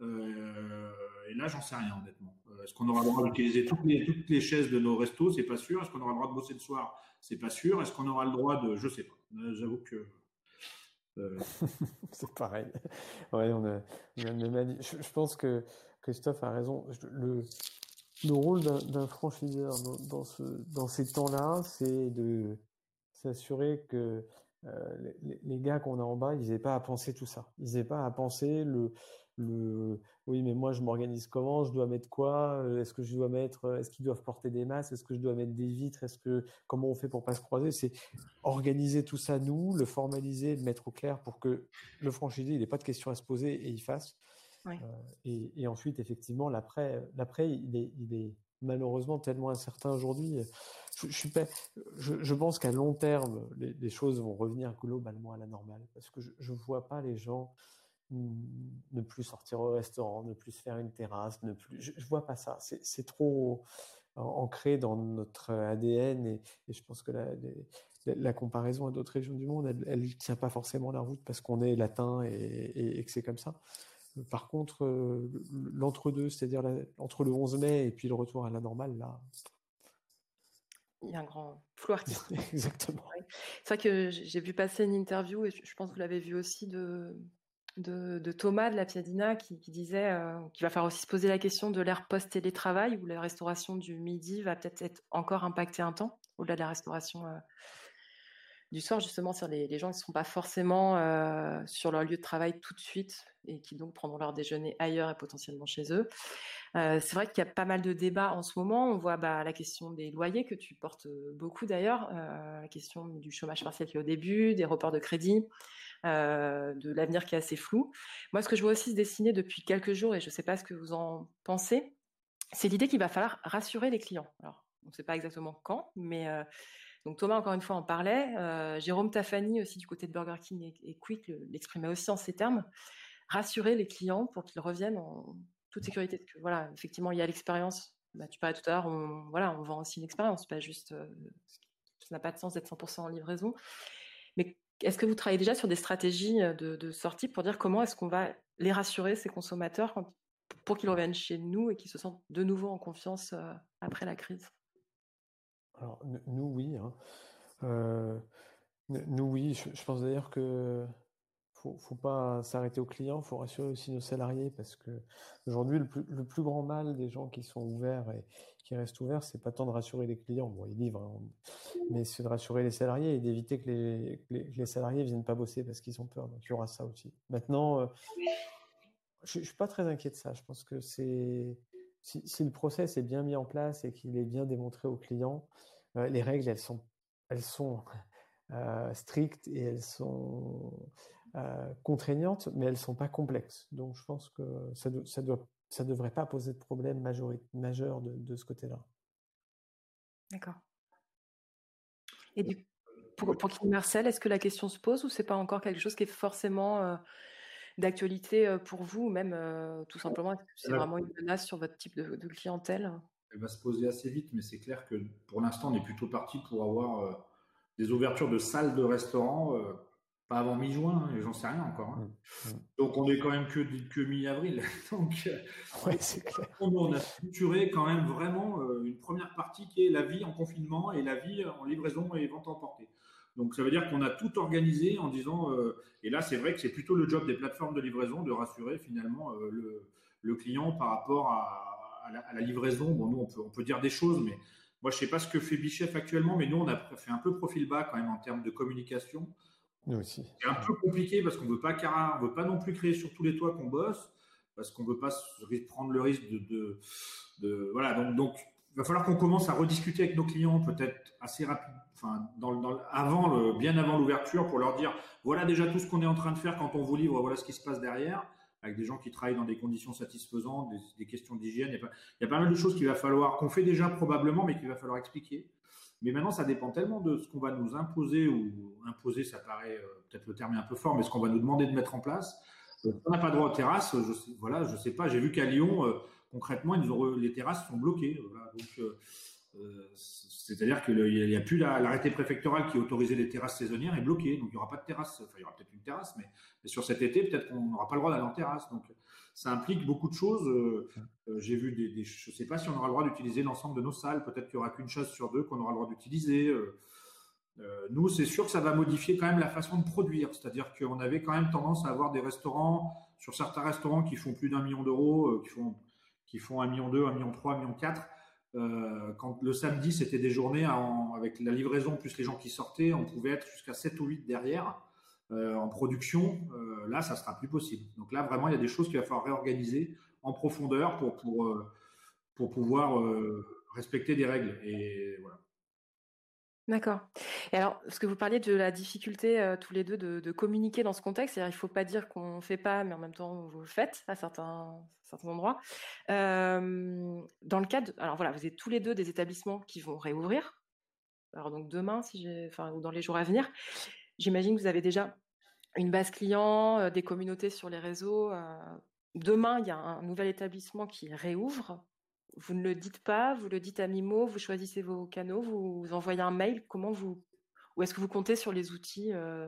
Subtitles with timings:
[0.01, 0.91] Euh,
[1.29, 2.35] et là, j'en sais rien, honnêtement.
[2.49, 5.31] Euh, est-ce qu'on aura le droit d'utiliser toutes les, toutes les chaises de nos restos?
[5.31, 5.81] C'est pas sûr.
[5.81, 6.99] Est-ce qu'on aura le droit de bosser le soir?
[7.21, 7.81] C'est pas sûr.
[7.81, 8.75] Est-ce qu'on aura le droit de.
[8.75, 9.15] Je sais pas.
[9.37, 10.07] Euh, j'avoue que.
[12.11, 12.65] c'est pareil.
[13.31, 13.79] Ouais, on a,
[14.17, 15.63] je, pense que
[16.01, 16.85] Christophe a raison.
[17.13, 17.41] Le,
[18.25, 19.73] le rôle d'un franchiseur
[20.09, 22.57] dans ces temps-là, c'est de
[23.13, 24.25] s'assurer que
[24.67, 27.47] euh, les, gars qu'on a en bas, ils n'avaient pas à penser tout ça.
[27.59, 28.93] Ils n'avaient pas à penser le,
[29.37, 31.63] le oui, mais moi je m'organise comment?
[31.63, 32.63] Je dois mettre quoi?
[32.63, 34.93] Euh, Est-ce que je dois mettre euh, Est-ce qu'ils doivent porter des masques?
[34.93, 36.03] Est-ce que je dois mettre des vitres?
[36.03, 37.71] Est-ce que comment on fait pour pas se croiser?
[37.71, 37.91] C'est
[38.43, 41.67] organiser tout ça nous, le formaliser, le mettre au clair pour que
[42.01, 44.17] le franchisé il n'ait pas de questions à se poser et il fasse.
[45.25, 50.39] et, et, ensuite effectivement l'après, l'après il est, il est malheureusement tellement incertain aujourd'hui.
[50.97, 51.27] Je,
[51.97, 56.09] je, je, pense qu'à long terme, les, choses vont revenir globalement à la normale parce
[56.09, 57.53] que je ne vois pas les gens
[58.11, 61.81] ne plus sortir au restaurant, ne plus se faire une terrasse, ne plus.
[61.81, 62.57] Je, ne vois pas ça.
[62.59, 63.63] C'est trop
[64.15, 67.11] ancré dans notre ADN et, je pense que
[68.05, 71.41] la, comparaison à d'autres régions du monde, elle ne tient pas forcément la route parce
[71.41, 73.55] qu'on est latin et que c'est comme ça.
[74.29, 75.29] Par contre, euh,
[75.73, 76.63] l'entre-deux, c'est-à-dire
[76.97, 79.19] entre le 11 mai et puis le retour à la normale, là.
[81.01, 82.37] Il y a un grand flou artistique.
[82.53, 83.03] Exactement.
[83.63, 86.35] C'est vrai que j'ai vu passer une interview, et je pense que vous l'avez vu
[86.35, 87.15] aussi, de,
[87.77, 91.39] de, Thomas de la Piadina qui, disait euh, qu'il va falloir aussi se poser la
[91.39, 95.91] question de l'ère post-télétravail où la restauration du midi va peut-être être encore impactée un
[95.91, 97.37] temps, au-delà de la restauration euh,
[98.75, 100.95] du soir, justement, sur les, gens qui ne seront pas forcément
[101.65, 105.09] sur leur lieu de travail tout de suite et qui donc prendront leur déjeuner ailleurs
[105.09, 106.09] et potentiellement chez eux.
[106.73, 108.89] c'est vrai qu'il y a pas mal de débats en ce moment.
[108.89, 113.31] On voit bah, la question des loyers que tu portes beaucoup d'ailleurs, la question du
[113.31, 115.45] chômage partiel qui est au début, des reports de crédit,
[116.03, 117.93] de l'avenir qui est assez flou.
[118.33, 120.43] Moi, ce que je vois aussi se dessiner depuis quelques jours, et je ne sais
[120.43, 121.95] pas ce que vous en pensez,
[122.51, 124.27] c'est l'idée qu'il va falloir rassurer les clients.
[124.43, 126.27] Alors, on ne sait pas exactement quand, mais
[127.05, 128.79] donc Thomas, encore une fois, en parlait.
[128.79, 132.63] Jérôme Tafani, aussi du côté de Burger King et, Quick, l'exprimait aussi en ces termes.
[133.29, 135.35] Rassurer les clients pour qu'ils reviennent en
[135.69, 136.19] toute sécurité.
[136.19, 137.95] que, voilà, effectivement, il y a l'expérience.
[138.15, 140.89] Bah, tu parlais tout à l'heure, on, voilà, on vend aussi une expérience, pas juste.
[140.89, 143.53] ça n'a pas de sens d'être 100% en livraison.
[144.37, 147.95] Mais est-ce que vous travaillez déjà sur des stratégies de, sortie pour dire comment est-ce
[147.95, 149.93] qu'on va les rassurer, ces consommateurs,
[150.63, 153.33] pour qu'ils reviennent chez nous et qu'ils se sentent de nouveau en confiance
[153.81, 154.47] après la crise?
[155.81, 156.77] Alors, nous, oui.
[156.77, 156.93] Hein.
[157.63, 158.19] Euh,
[158.89, 159.53] nous, oui.
[159.53, 160.85] Je, pense d'ailleurs que
[161.51, 164.91] faut, faut pas s'arrêter aux clients, faut rassurer aussi nos salariés parce que
[165.47, 165.87] aujourd'hui, le
[166.25, 168.23] plus, grand mal des gens qui sont ouverts et
[168.59, 171.21] qui restent ouverts, c'est pas tant de rassurer les clients, bon, ils livrent, hein,
[171.91, 175.63] mais c'est de rassurer les salariés et d'éviter que les, les, salariés viennent pas bosser
[175.63, 176.27] parce qu'ils ont peur.
[176.27, 177.13] Donc, il y aura ça aussi.
[177.29, 177.85] Maintenant, euh,
[179.23, 180.33] je, je suis pas très inquiet de ça.
[180.33, 181.57] Je pense que c'est
[182.05, 185.47] si, le process est bien mis en place et qu'il est bien démontré aux clients,
[185.97, 186.83] euh, les règles, elles sont,
[187.29, 187.83] elles sont
[188.51, 190.71] euh, strictes et elles sont
[191.35, 193.67] euh, contraignantes, mais elles ne sont pas complexes.
[193.71, 194.43] Donc, je pense que
[194.75, 196.99] ça ne ça doit, ça devrait pas poser de problème
[197.53, 198.79] majeur de, de ce côté-là.
[200.31, 200.55] D'accord.
[202.35, 202.67] Et du,
[203.17, 205.95] pour, pour Marcel, est-ce que la question se pose ou c'est pas encore quelque chose
[205.95, 206.99] qui est forcément
[207.77, 209.35] d'actualité pour vous, même
[209.89, 212.91] tout simplement, c'est vraiment une menace sur votre type de, clientèle?
[213.33, 214.95] Elle va se poser assez vite, mais c'est clair que
[215.27, 217.25] pour l'instant, on est plutôt parti pour avoir
[217.77, 219.57] des ouvertures de salles de restaurants,
[220.27, 221.89] pas avant mi-juin, et j'en sais rien encore.
[221.89, 222.09] Hein.
[222.45, 222.59] Mmh, mmh.
[222.79, 223.59] Donc on est quand même que,
[223.89, 224.61] que mi-avril.
[224.91, 225.29] Donc
[225.85, 226.49] ouais, c'est clair.
[226.59, 230.91] on a structuré quand même vraiment une première partie qui est la vie en confinement
[230.91, 232.89] et la vie en livraison et vente emportée.
[233.37, 236.53] Donc ça veut dire qu'on a tout organisé en disant, euh, et là c'est vrai
[236.53, 239.83] que c'est plutôt le job des plateformes de livraison de rassurer finalement euh,
[240.21, 242.91] le, client par rapport à, la, livraison.
[242.91, 244.37] Bon, nous on peut, on peut dire des choses, mais
[244.81, 247.17] moi je sais pas ce que fait Bichef actuellement, mais nous on a fait un
[247.17, 249.27] peu profil bas quand même en termes de communication.
[249.87, 250.25] Nous aussi.
[250.41, 251.75] C'est un peu compliqué parce qu'on veut pas
[252.17, 254.11] on veut pas non plus créer sur tous les toits qu'on bosse,
[254.55, 255.09] parce qu'on veut pas
[255.67, 256.79] prendre le risque de,
[257.39, 258.35] de, voilà donc donc
[258.75, 262.29] il va falloir qu'on commence à rediscuter avec nos clients peut-être assez rapidement enfin,
[262.91, 266.33] avant bien avant l'ouverture, pour leur dire voilà déjà tout ce qu'on est en train
[266.33, 268.25] de faire quand on vous livre, voilà ce qui se passe derrière,
[268.61, 271.69] avec des gens qui travaillent dans des conditions satisfaisantes, des, questions d'hygiène.
[271.71, 271.79] Il,
[272.19, 274.57] il, y a pas mal de choses qu'il va falloir, qu'on fait déjà probablement, mais
[274.57, 275.49] qu'il va falloir expliquer.
[276.01, 279.77] Mais maintenant, ça dépend tellement de ce qu'on va nous imposer, ou imposer, ça paraît
[279.77, 281.71] euh, peut-être le terme est un peu fort, mais ce qu'on va nous demander de
[281.71, 282.37] mettre en place.
[282.85, 285.07] Euh, on n'a pas droit aux terrasses, je sais, voilà, je sais pas.
[285.07, 285.93] J'ai vu qu'à Lyon, euh,
[286.35, 286.75] concrètement,
[287.15, 288.21] les terrasses sont bloquées.
[288.57, 288.97] Donc, euh,
[289.95, 294.49] c'est-à-dire qu'il n'y a plus l'arrêté préfectoral qui autorisait les terrasses saisonnières est bloqué, donc
[294.49, 295.21] il n'y aura pas de terrasse.
[295.21, 296.25] Enfin, il y aura peut-être une terrasse, mais,
[296.65, 298.69] sur cet été, peut-être qu'on n'aura pas le droit d'aller en terrasse.
[298.69, 298.83] Donc,
[299.33, 300.45] ça implique beaucoup de choses.
[300.45, 300.89] Euh,
[301.29, 303.77] euh, j'ai vu des, je ne sais pas si on aura le droit d'utiliser l'ensemble
[303.77, 304.25] de nos salles.
[304.25, 306.53] Peut-être qu'il n'y aura qu'une chasse sur deux qu'on aura le droit d'utiliser.
[307.91, 310.35] nous, c'est sûr que ça va modifier quand même la façon de produire.
[310.35, 314.33] C'est-à-dire qu'on avait quand même tendance à avoir des restaurants, sur certains restaurants qui font
[314.33, 315.75] plus d'un million d'euros, qui font
[316.39, 318.01] font un million deux, un million trois, un million quatre
[318.55, 320.65] euh, quand le samedi, c'était des journées
[321.17, 324.25] avec la livraison plus les gens qui sortaient, on pouvait être jusqu'à 7 ou 8
[324.25, 324.79] derrière
[325.31, 326.39] euh, en production.
[326.53, 327.83] Euh, là, ça sera plus possible.
[327.97, 331.17] Donc là, vraiment, il y a des choses qu'il va falloir réorganiser en profondeur pour,
[331.17, 331.65] pour,
[332.33, 333.03] pour pouvoir
[333.73, 334.57] respecter des règles.
[334.63, 335.39] Et voilà.
[336.67, 336.99] D'accord.
[337.51, 340.93] Et alors, ce que vous parliez de la difficulté tous les deux de, communiquer dans
[340.93, 343.45] ce contexte, il ne faut pas dire qu'on ne fait pas, mais en même temps
[343.47, 344.73] vous le faites à certains,
[345.23, 345.61] endroits.
[346.09, 350.59] dans le cadre, alors voilà, vous êtes tous les deux des établissements qui vont réouvrir.
[351.33, 353.47] Alors donc demain, si j'ai, enfin ou dans les jours à venir,
[354.17, 355.15] j'imagine que vous avez déjà
[355.75, 358.31] une base client, des communautés sur les réseaux.
[359.13, 361.85] demain, il y a un nouvel établissement qui réouvre
[362.37, 365.87] vous ne le dites pas, vous le dites à Mimo, vous choisissez vos canaux, vous,
[365.91, 367.21] envoyez un mail, comment vous,
[367.75, 369.47] ou est-ce que vous comptez sur les outils, euh,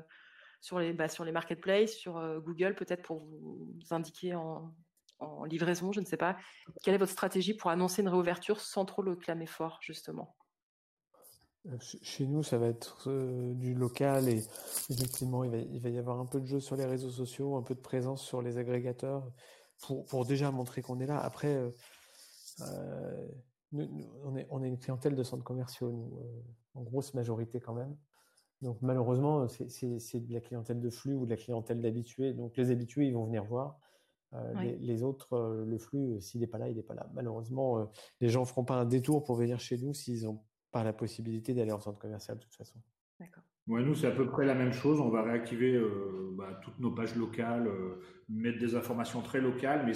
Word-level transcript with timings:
sur 0.62 0.80
les, 0.80 0.93
bah, 0.93 1.10
sur 1.10 1.26
les 1.26 1.32
marketplaces, 1.32 1.93
sur 1.93 2.17
euh, 2.17 2.39
Google 2.39 2.76
peut-être 2.76 3.04
pour 3.04 3.19
vous 3.19 3.67
indiquer 3.91 4.36
en, 4.36 4.73
livraison, 5.45 5.91
je 5.91 6.00
ne 6.00 6.06
sais 6.06 6.17
pas. 6.17 6.38
Quelle 6.84 6.93
est 6.93 7.00
votre 7.00 7.12
stratégie 7.12 7.56
pour 7.56 7.71
annoncer 7.71 8.04
une 8.04 8.08
réouverture 8.08 8.60
sans 8.60 8.86
trop 8.86 9.02
le 9.02 9.15
clamer 9.15 9.47
fort, 9.47 9.80
justement? 9.82 10.36
Euh, 11.65 11.78
chez 11.80 12.28
nous, 12.28 12.43
ça 12.43 12.60
va 12.60 12.67
être 12.67 13.10
du 13.56 13.73
local 13.73 14.30
et 14.30 14.43
effectivement, 14.91 15.43
il 15.43 15.50
va, 15.50 15.58
il 15.58 15.82
va, 15.82 15.89
y 15.89 15.97
avoir 15.97 16.19
un 16.19 16.28
peu 16.28 16.39
de 16.39 16.45
jeu 16.45 16.60
sur 16.60 16.76
les 16.76 16.86
réseaux 16.86 17.10
sociaux, 17.10 17.56
un 17.56 17.63
peu 17.63 17.73
de 17.73 17.82
présence 17.82 18.23
sur 18.23 18.43
les 18.43 18.60
agrégateurs 18.60 19.28
pour, 19.82 20.06
pour 20.06 20.23
déjà 20.28 20.52
montrer 20.52 20.84
qu'on 20.84 21.00
est 21.00 21.08
là. 21.08 21.17
Après, 21.17 21.58
euh, 22.62 23.28
on, 23.74 24.36
est, 24.36 24.48
on 24.50 24.63
est 24.63 24.67
une 24.67 24.78
clientèle 24.78 25.15
de 25.15 25.24
centres 25.24 25.43
commerciaux, 25.43 25.91
nous, 25.91 26.17
euh, 26.20 26.41
en 26.76 26.84
grosse 26.84 27.13
majorité 27.13 27.60
quand 27.60 27.74
même. 27.74 27.96
Donc 28.62 28.82
malheureusement, 28.82 29.48
c'est 29.48 30.20
de 30.20 30.34
la 30.34 30.41
clientèle 30.41 30.80
de 30.80 30.89
flux 30.89 31.13
ou 31.13 31.26
de 31.26 31.30
la 31.30 31.38
clientèle 31.38 31.80
d'habitués. 31.80 32.34
Donc 32.34 32.58
les 32.58 32.72
habitués, 32.72 33.06
ils 33.06 33.13
vont 33.13 33.26
venir 33.26 33.43
voir. 33.43 33.80
les, 34.82 35.04
autres, 35.04 35.63
le 35.63 35.78
flux, 35.78 36.20
s'il 36.22 36.41
n'est 36.41 36.48
pas 36.48 36.58
là, 36.58 36.67
il 36.67 36.76
n'est 36.76 36.82
pas 36.82 36.96
là. 36.96 37.08
Malheureusement, 37.13 37.91
les 38.20 38.30
gens 38.30 38.41
ne 38.41 38.46
feront 38.48 38.65
pas 38.65 38.74
un 38.74 38.86
détour 38.86 39.24
pour 39.24 39.36
venir 39.36 39.60
chez 39.60 39.78
nous 39.78 39.93
s'ils 39.93 40.24
n'ont 40.24 40.41
pas 40.72 40.84
la 40.84 40.91
possibilité 40.91 41.54
d'aller 41.54 41.72
en 41.72 41.80
centre 41.80 42.00
commercial 42.00 42.39
de 42.39 42.43
toute 42.43 42.56
façon. 42.56 42.80
D'accord. 43.20 43.43
nous, 43.67 43.93
c'est 43.93 44.08
à 44.08 44.12
peu 44.12 44.28
près 44.28 44.48
la 44.48 44.56
même 44.56 44.74
chose. 44.74 45.00
On 45.00 45.10
va 45.10 45.22
réactiver 45.22 45.80
bah, 46.32 46.60
toutes 46.63 46.80
nos 46.80 46.89
pages 46.89 47.15
locales, 47.15 47.70
mettre 48.28 48.58
des 48.58 48.74
informations 48.74 49.22
très 49.22 49.39
locales, 49.39 49.86
mais 49.86 49.93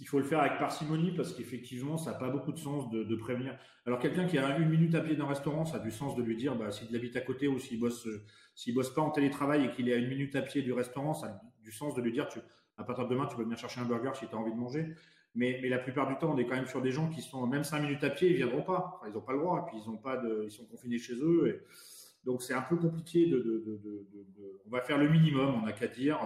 il 0.00 0.06
faut 0.08 0.18
le 0.18 0.24
faire 0.24 0.40
avec 0.40 0.58
parcimonie 0.58 1.12
parce 1.12 1.32
qu'effectivement, 1.32 1.96
ça 1.96 2.12
n'a 2.12 2.18
pas 2.18 2.28
beaucoup 2.28 2.52
de 2.52 2.58
sens 2.58 2.90
de, 2.90 3.14
prévenir. 3.16 3.56
Alors, 3.86 3.98
quelqu'un 3.98 4.26
qui 4.26 4.38
a 4.38 4.58
une 4.58 4.68
minute 4.68 4.94
à 4.94 5.00
pied 5.00 5.14
d'un 5.14 5.26
restaurant, 5.26 5.64
ça 5.64 5.76
a 5.76 5.80
du 5.80 5.90
sens 5.90 6.16
de 6.16 6.22
lui 6.22 6.36
dire, 6.36 6.56
bah, 6.56 6.70
s'il 6.70 6.94
habite 6.94 7.16
à 7.16 7.20
côté 7.20 7.48
ou 7.48 7.58
s'il 7.58 7.78
bosse, 7.78 8.08
s'il 8.54 8.74
bosse 8.74 8.92
pas 8.92 9.02
en 9.02 9.10
télétravail 9.10 9.66
et 9.66 9.70
qu'il 9.70 9.88
est 9.88 9.94
à 9.94 9.96
une 9.96 10.08
minute 10.08 10.34
à 10.36 10.42
pied 10.42 10.62
du 10.62 10.72
restaurant, 10.72 11.14
ça 11.14 11.26
a 11.26 11.40
du 11.62 11.70
sens 11.70 11.94
de 11.94 12.02
lui 12.02 12.12
dire, 12.12 12.28
tu, 12.28 12.40
à 12.76 12.84
partir 12.84 13.06
de 13.06 13.14
demain, 13.14 13.26
tu 13.26 13.36
peux 13.36 13.42
venir 13.42 13.58
chercher 13.58 13.80
un 13.80 13.84
burger 13.84 14.10
si 14.14 14.26
tu 14.26 14.34
as 14.34 14.38
envie 14.38 14.52
de 14.52 14.56
manger. 14.56 14.94
Mais, 15.34 15.60
la 15.68 15.78
plupart 15.78 16.08
du 16.08 16.16
temps, 16.16 16.34
on 16.34 16.38
est 16.38 16.44
quand 16.44 16.56
même 16.56 16.66
sur 16.66 16.82
des 16.82 16.90
gens 16.90 17.08
qui 17.08 17.22
sont 17.22 17.46
même 17.46 17.62
cinq 17.62 17.80
minutes 17.80 18.02
à 18.02 18.10
pied, 18.10 18.30
ils 18.30 18.36
viendront 18.36 18.62
pas. 18.62 19.00
ils 19.06 19.12
n'ont 19.12 19.20
pas 19.20 19.32
le 19.32 19.38
droit. 19.38 19.64
Et 19.64 19.70
puis 19.70 19.80
ils 19.84 19.88
ont 19.88 19.96
pas 19.96 20.20
ils 20.44 20.50
sont 20.50 20.64
confinés 20.66 20.98
chez 20.98 21.14
eux. 21.14 21.48
Et 21.48 21.60
donc 22.24 22.42
c'est 22.42 22.54
un 22.54 22.62
peu 22.62 22.76
compliqué 22.76 23.26
de, 23.26 24.08
On 24.66 24.70
va 24.70 24.80
faire 24.80 24.98
le 24.98 25.08
minimum. 25.08 25.54
On 25.62 25.66
n'a 25.66 25.72
qu'à 25.72 25.86
dire. 25.86 26.18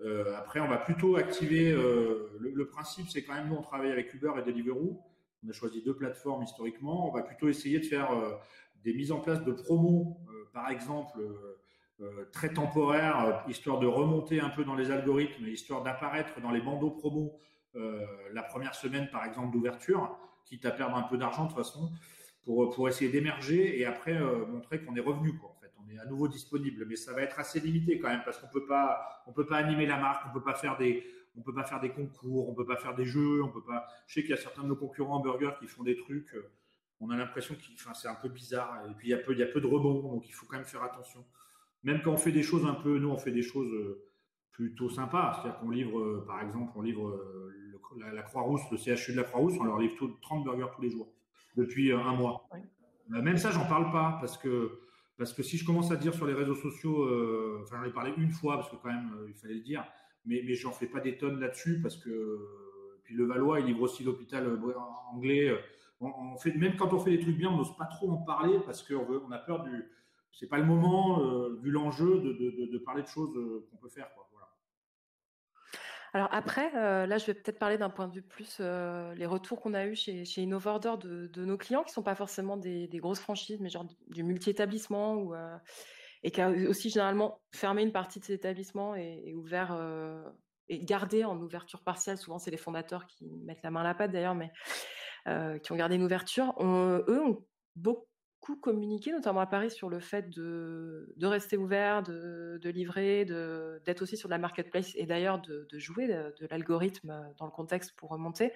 Euh, 0.00 0.36
après, 0.36 0.60
on 0.60 0.68
va 0.68 0.78
plutôt 0.78 1.16
activer. 1.16 1.70
Euh, 1.70 2.30
le, 2.40 2.66
principe, 2.66 3.08
c'est 3.08 3.22
quand 3.22 3.34
même 3.34 3.48
nous, 3.48 3.56
on 3.56 3.62
travaille 3.62 3.90
avec 3.90 4.12
Uber 4.14 4.32
et 4.38 4.42
Deliveroo. 4.42 5.00
On 5.44 5.48
a 5.48 5.52
choisi 5.52 5.82
deux 5.82 5.94
plateformes 5.94 6.42
historiquement. 6.42 7.08
On 7.08 7.12
va 7.12 7.22
plutôt 7.22 7.48
essayer 7.48 7.78
de 7.78 7.84
faire 7.84 8.12
euh, 8.12 8.34
des 8.82 8.94
mises 8.94 9.12
en 9.12 9.20
place 9.20 9.42
de 9.44 9.52
promos, 9.52 10.18
par 10.52 10.68
exemple, 10.68 11.18
très 12.32 12.52
temporaires, 12.52 13.42
histoire 13.48 13.78
de 13.78 13.86
remonter 13.86 14.40
un 14.40 14.50
peu 14.50 14.62
dans 14.62 14.74
les 14.74 14.90
algorithmes, 14.90 15.46
histoire 15.46 15.82
d'apparaître 15.82 16.38
dans 16.42 16.50
les 16.50 16.60
bandeaux 16.60 16.90
promos 16.90 17.38
la 17.74 18.42
première 18.42 18.74
semaine, 18.74 19.08
par 19.10 19.24
exemple, 19.24 19.52
d'ouverture, 19.52 20.14
quitte 20.44 20.66
à 20.66 20.70
perdre 20.70 20.96
un 20.96 21.02
peu 21.04 21.16
d'argent 21.16 21.44
de 21.44 21.48
toute 21.48 21.56
façon, 21.56 21.92
pour, 22.44 22.74
pour 22.74 22.90
essayer 22.90 23.10
d'émerger 23.10 23.80
et 23.80 23.86
après 23.86 24.20
montrer 24.46 24.82
qu'on 24.82 24.94
est 24.96 25.00
revenu. 25.00 25.38
Quoi 25.38 25.54
à 25.98 26.06
nouveau 26.06 26.28
disponible, 26.28 26.84
mais 26.86 26.96
ça 26.96 27.12
va 27.12 27.22
être 27.22 27.38
assez 27.38 27.60
limité 27.60 27.98
quand 27.98 28.08
même 28.08 28.22
parce 28.24 28.38
qu'on 28.38 28.48
peut 28.48 28.66
pas, 28.66 29.22
on 29.26 29.32
peut 29.32 29.46
pas 29.46 29.56
animer 29.56 29.86
la 29.86 29.98
marque, 29.98 30.26
on 30.28 30.32
peut 30.32 30.42
pas 30.42 30.54
faire 30.54 30.76
des, 30.76 31.04
on 31.36 31.42
peut 31.42 31.54
pas 31.54 31.64
faire 31.64 31.80
des 31.80 31.90
concours, 31.90 32.48
on 32.48 32.54
peut 32.54 32.66
pas 32.66 32.76
faire 32.76 32.94
des 32.94 33.04
jeux, 33.04 33.42
on 33.42 33.48
peut 33.48 33.62
pas. 33.62 33.86
Je 34.06 34.14
sais 34.14 34.20
qu'il 34.22 34.30
y 34.30 34.34
a 34.34 34.38
certains 34.38 34.62
de 34.62 34.68
nos 34.68 34.76
concurrents 34.76 35.16
en 35.16 35.20
burger 35.20 35.50
qui 35.58 35.66
font 35.66 35.82
des 35.82 35.96
trucs. 35.96 36.34
Euh, 36.34 36.50
on 37.00 37.10
a 37.10 37.16
l'impression 37.16 37.56
enfin, 37.74 37.92
c'est 37.92 38.08
un 38.08 38.14
peu 38.14 38.28
bizarre 38.28 38.86
et 38.88 38.94
puis 38.94 39.08
il 39.08 39.10
y 39.10 39.14
a 39.14 39.18
peu, 39.18 39.32
il 39.32 39.38
y 39.38 39.42
a 39.42 39.46
peu 39.46 39.60
de 39.60 39.66
rebonds, 39.66 40.00
donc 40.12 40.28
il 40.28 40.32
faut 40.32 40.46
quand 40.46 40.56
même 40.56 40.64
faire 40.64 40.82
attention. 40.82 41.24
Même 41.82 42.00
quand 42.02 42.12
on 42.12 42.16
fait 42.16 42.32
des 42.32 42.42
choses 42.42 42.64
un 42.64 42.74
peu, 42.74 42.98
nous 42.98 43.10
on 43.10 43.18
fait 43.18 43.32
des 43.32 43.42
choses 43.42 43.70
euh, 43.72 44.04
plutôt 44.52 44.88
sympas, 44.88 45.34
c'est-à-dire 45.34 45.60
qu'on 45.60 45.70
livre, 45.70 45.98
euh, 45.98 46.24
par 46.26 46.40
exemple, 46.40 46.72
on 46.76 46.82
livre 46.82 47.20
la, 47.96 48.22
Croix-Rousse, 48.22 48.62
le 48.70 48.76
CHU 48.76 49.12
de 49.12 49.16
la 49.18 49.24
Croix-Rousse, 49.24 49.54
on 49.60 49.64
leur 49.64 49.78
livre 49.78 49.94
30 50.22 50.44
burgers 50.44 50.66
tous 50.74 50.82
les 50.82 50.90
jours 50.90 51.12
depuis 51.56 51.92
un 51.92 52.14
mois. 52.14 52.48
Même 53.08 53.36
ça, 53.36 53.50
j'en 53.50 53.66
parle 53.66 53.92
pas 53.92 54.16
parce 54.20 54.38
que 54.38 54.80
parce 55.16 55.32
que 55.32 55.42
si 55.42 55.56
je 55.56 55.64
commence 55.64 55.90
à 55.90 55.96
dire 55.96 56.14
sur 56.14 56.26
les 56.26 56.34
réseaux 56.34 56.56
sociaux, 56.56 57.04
euh, 57.04 57.60
enfin 57.62 57.76
j'en 57.78 57.88
ai 57.88 57.92
parlé 57.92 58.12
une 58.16 58.30
fois 58.30 58.56
parce 58.56 58.70
que 58.70 58.76
quand 58.76 58.88
même 58.88 59.12
euh, 59.20 59.28
il 59.28 59.34
fallait 59.34 59.54
le 59.54 59.60
dire, 59.60 59.84
mais, 60.24 60.42
mais 60.44 60.54
j'en 60.54 60.72
fais 60.72 60.86
pas 60.86 61.00
des 61.00 61.16
tonnes 61.16 61.38
là-dessus 61.38 61.80
parce 61.80 61.96
que 61.96 62.10
euh, 62.10 63.00
puis 63.04 63.14
le 63.14 63.24
Valois 63.24 63.60
il 63.60 63.66
livre 63.66 63.82
aussi 63.82 64.02
l'hôpital 64.02 64.58
anglais. 65.12 65.56
On, 66.00 66.36
fait 66.36 66.52
même 66.54 66.76
quand 66.76 66.92
on 66.92 66.98
fait 66.98 67.12
des 67.12 67.20
trucs 67.20 67.36
bien, 67.36 67.50
on 67.50 67.56
n'ose 67.56 67.76
pas 67.76 67.86
trop 67.86 68.10
en 68.10 68.18
parler 68.18 68.58
parce 68.66 68.82
qu'on 68.82 69.06
on 69.26 69.30
a 69.30 69.38
peur 69.38 69.62
du. 69.62 69.84
C'est 70.32 70.48
pas 70.48 70.58
le 70.58 70.64
moment 70.64 71.48
vu 71.62 71.70
l'enjeu 71.70 72.18
de, 72.20 72.32
de, 72.32 72.72
de, 72.72 72.78
parler 72.78 73.02
de 73.02 73.06
choses 73.06 73.32
qu'on 73.70 73.76
peut 73.76 73.88
faire. 73.88 74.12
Quoi. 74.14 74.23
Alors 76.14 76.28
après, 76.30 76.72
euh, 76.76 77.06
là, 77.06 77.18
je 77.18 77.26
vais 77.26 77.34
peut-être 77.34 77.58
parler 77.58 77.76
d'un 77.76 77.90
point 77.90 78.06
de 78.06 78.14
vue 78.14 78.22
plus 78.22 78.58
euh, 78.60 79.12
les 79.16 79.26
retours 79.26 79.60
qu'on 79.60 79.74
a 79.74 79.84
eu 79.84 79.96
chez, 79.96 80.24
chez 80.24 80.42
InnoVorder 80.42 80.94
de, 81.00 81.44
nos 81.44 81.58
clients 81.58 81.82
qui 81.82 81.92
sont 81.92 82.04
pas 82.04 82.14
forcément 82.14 82.56
des, 82.56 82.88
grosses 82.94 83.18
franchises, 83.18 83.58
mais 83.60 83.68
genre 83.68 83.84
du 84.06 84.22
multi-établissement 84.22 85.16
ou 85.16 85.34
euh, 85.34 85.58
et 86.22 86.30
qui 86.30 86.40
a 86.40 86.50
aussi 86.50 86.88
généralement 86.88 87.42
fermé 87.52 87.82
une 87.82 87.90
partie 87.90 88.20
de 88.20 88.24
ces 88.24 88.32
établissements 88.32 88.94
et, 88.94 89.34
ouvert 89.34 89.76
et 90.68 90.82
gardé 90.82 91.24
en 91.24 91.36
ouverture 91.38 91.82
partielle. 91.82 92.16
Souvent, 92.16 92.38
c'est 92.38 92.52
les 92.52 92.56
fondateurs 92.56 93.06
qui 93.06 93.26
mettent 93.44 93.62
la 93.64 93.72
main 93.72 93.80
à 93.80 93.84
la 93.84 93.94
pâte 93.94 94.12
d'ailleurs, 94.12 94.36
mais 94.36 94.50
qui 95.60 95.72
ont 95.72 95.76
gardé 95.76 95.96
une 95.96 96.04
ouverture. 96.04 96.54
eux 96.60 97.22
ont 97.22 97.44
beaucoup 97.76 98.06
communiqué, 98.52 99.12
notamment 99.12 99.40
à 99.40 99.46
Paris, 99.46 99.70
sur 99.70 99.88
le 99.88 100.00
fait 100.00 100.28
de, 100.30 101.12
de 101.16 101.26
rester 101.26 101.56
ouvert, 101.56 102.02
de, 102.02 102.58
de 102.60 102.70
livrer, 102.70 103.24
d'être 103.24 104.02
aussi 104.02 104.16
sur 104.16 104.28
la 104.28 104.38
marketplace 104.38 104.92
et 104.96 105.06
d'ailleurs 105.06 105.40
de, 105.40 105.66
jouer 105.78 106.06
de, 106.08 106.46
l'algorithme 106.50 107.32
dans 107.38 107.46
le 107.46 107.50
contexte 107.50 107.92
pour 107.96 108.10
remonter. 108.10 108.52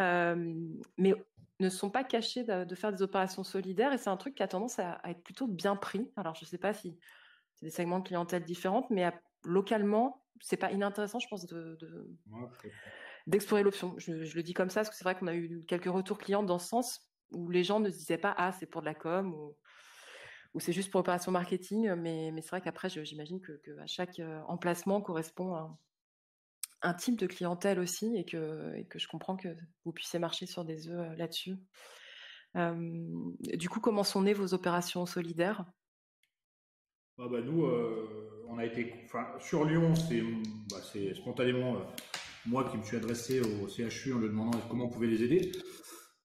Euh, 0.00 0.54
mais 0.98 1.14
ne 1.60 1.68
sont 1.68 1.90
pas 1.90 2.04
cachés 2.04 2.42
de, 2.44 2.74
faire 2.74 2.92
des 2.92 3.02
opérations 3.02 3.44
solidaires 3.44 3.92
et 3.92 3.98
c'est 3.98 4.10
un 4.10 4.16
truc 4.16 4.34
qui 4.34 4.42
a 4.42 4.48
tendance 4.48 4.78
à, 4.78 5.00
être 5.04 5.22
plutôt 5.22 5.46
bien 5.46 5.76
pris. 5.76 6.10
Alors 6.16 6.34
je 6.34 6.44
ne 6.44 6.48
sais 6.48 6.58
pas 6.58 6.72
si 6.72 6.98
c'est 7.54 7.66
des 7.66 7.70
segments 7.70 8.00
de 8.00 8.08
clientèle 8.08 8.42
différents, 8.42 8.86
mais 8.90 9.10
localement, 9.44 10.24
c'est 10.40 10.56
pas 10.56 10.72
inintéressant, 10.72 11.18
je 11.18 11.28
pense, 11.28 11.46
de, 11.46 11.78
d'explorer 13.26 13.62
l'option. 13.62 13.94
Je, 13.98 14.24
je, 14.24 14.34
le 14.34 14.42
dis 14.42 14.54
comme 14.54 14.70
ça 14.70 14.80
parce 14.80 14.90
que 14.90 14.96
c'est 14.96 15.04
vrai 15.04 15.14
qu'on 15.14 15.26
a 15.26 15.34
eu 15.34 15.64
quelques 15.68 15.84
retours 15.84 16.18
clients 16.18 16.42
dans 16.42 16.58
ce 16.58 16.68
sens 16.68 17.09
où 17.32 17.50
les 17.50 17.64
gens 17.64 17.80
ne 17.80 17.90
se 17.90 17.96
disaient 17.96 18.18
pas 18.18 18.34
ah 18.36 18.52
c'est 18.52 18.66
pour 18.66 18.80
de 18.80 18.86
la 18.86 18.94
com 18.94 19.34
ou, 19.34 19.56
c'est 20.58 20.72
juste 20.72 20.90
pour 20.90 21.00
opération 21.00 21.30
marketing, 21.30 21.94
mais, 21.94 22.32
c'est 22.42 22.48
vrai 22.48 22.60
qu'après 22.60 22.88
j'imagine 22.90 23.40
que, 23.40 23.52
à 23.78 23.86
chaque 23.86 24.18
euh, 24.18 24.40
emplacement 24.48 25.00
correspond 25.00 25.78
un, 26.82 26.94
type 26.94 27.16
de 27.16 27.28
clientèle 27.28 27.78
aussi 27.78 28.16
et 28.16 28.24
que, 28.24 28.74
je 28.92 29.06
comprends 29.06 29.36
que 29.36 29.48
vous 29.84 29.92
puissiez 29.92 30.18
marcher 30.18 30.46
sur 30.46 30.64
des 30.64 30.88
œufs 30.88 31.12
euh, 31.12 31.14
là-dessus. 31.14 31.56
du 33.36 33.68
coup, 33.68 33.78
comment 33.78 34.02
sont 34.02 34.22
nées 34.22 34.34
vos 34.34 34.52
opérations 34.52 35.06
solidaires? 35.06 35.64
Ah 37.22 37.28
bah 37.28 37.42
nous, 37.42 37.66
euh, 37.66 38.44
on 38.48 38.58
a 38.58 38.64
été, 38.64 38.92
sur 39.38 39.64
Lyon, 39.66 39.94
c'est 39.94 40.22
bah 40.70 40.78
spontanément 41.14 41.76
moi 42.46 42.64
qui 42.70 42.78
me 42.78 42.82
suis 42.82 42.96
adressé 42.96 43.40
au 43.40 43.68
CHU 43.68 44.14
en 44.14 44.18
lui 44.18 44.28
demandant 44.28 44.58
comment 44.68 44.86
on 44.86 44.88
pouvait 44.88 45.06
les 45.06 45.22
aider. 45.22 45.52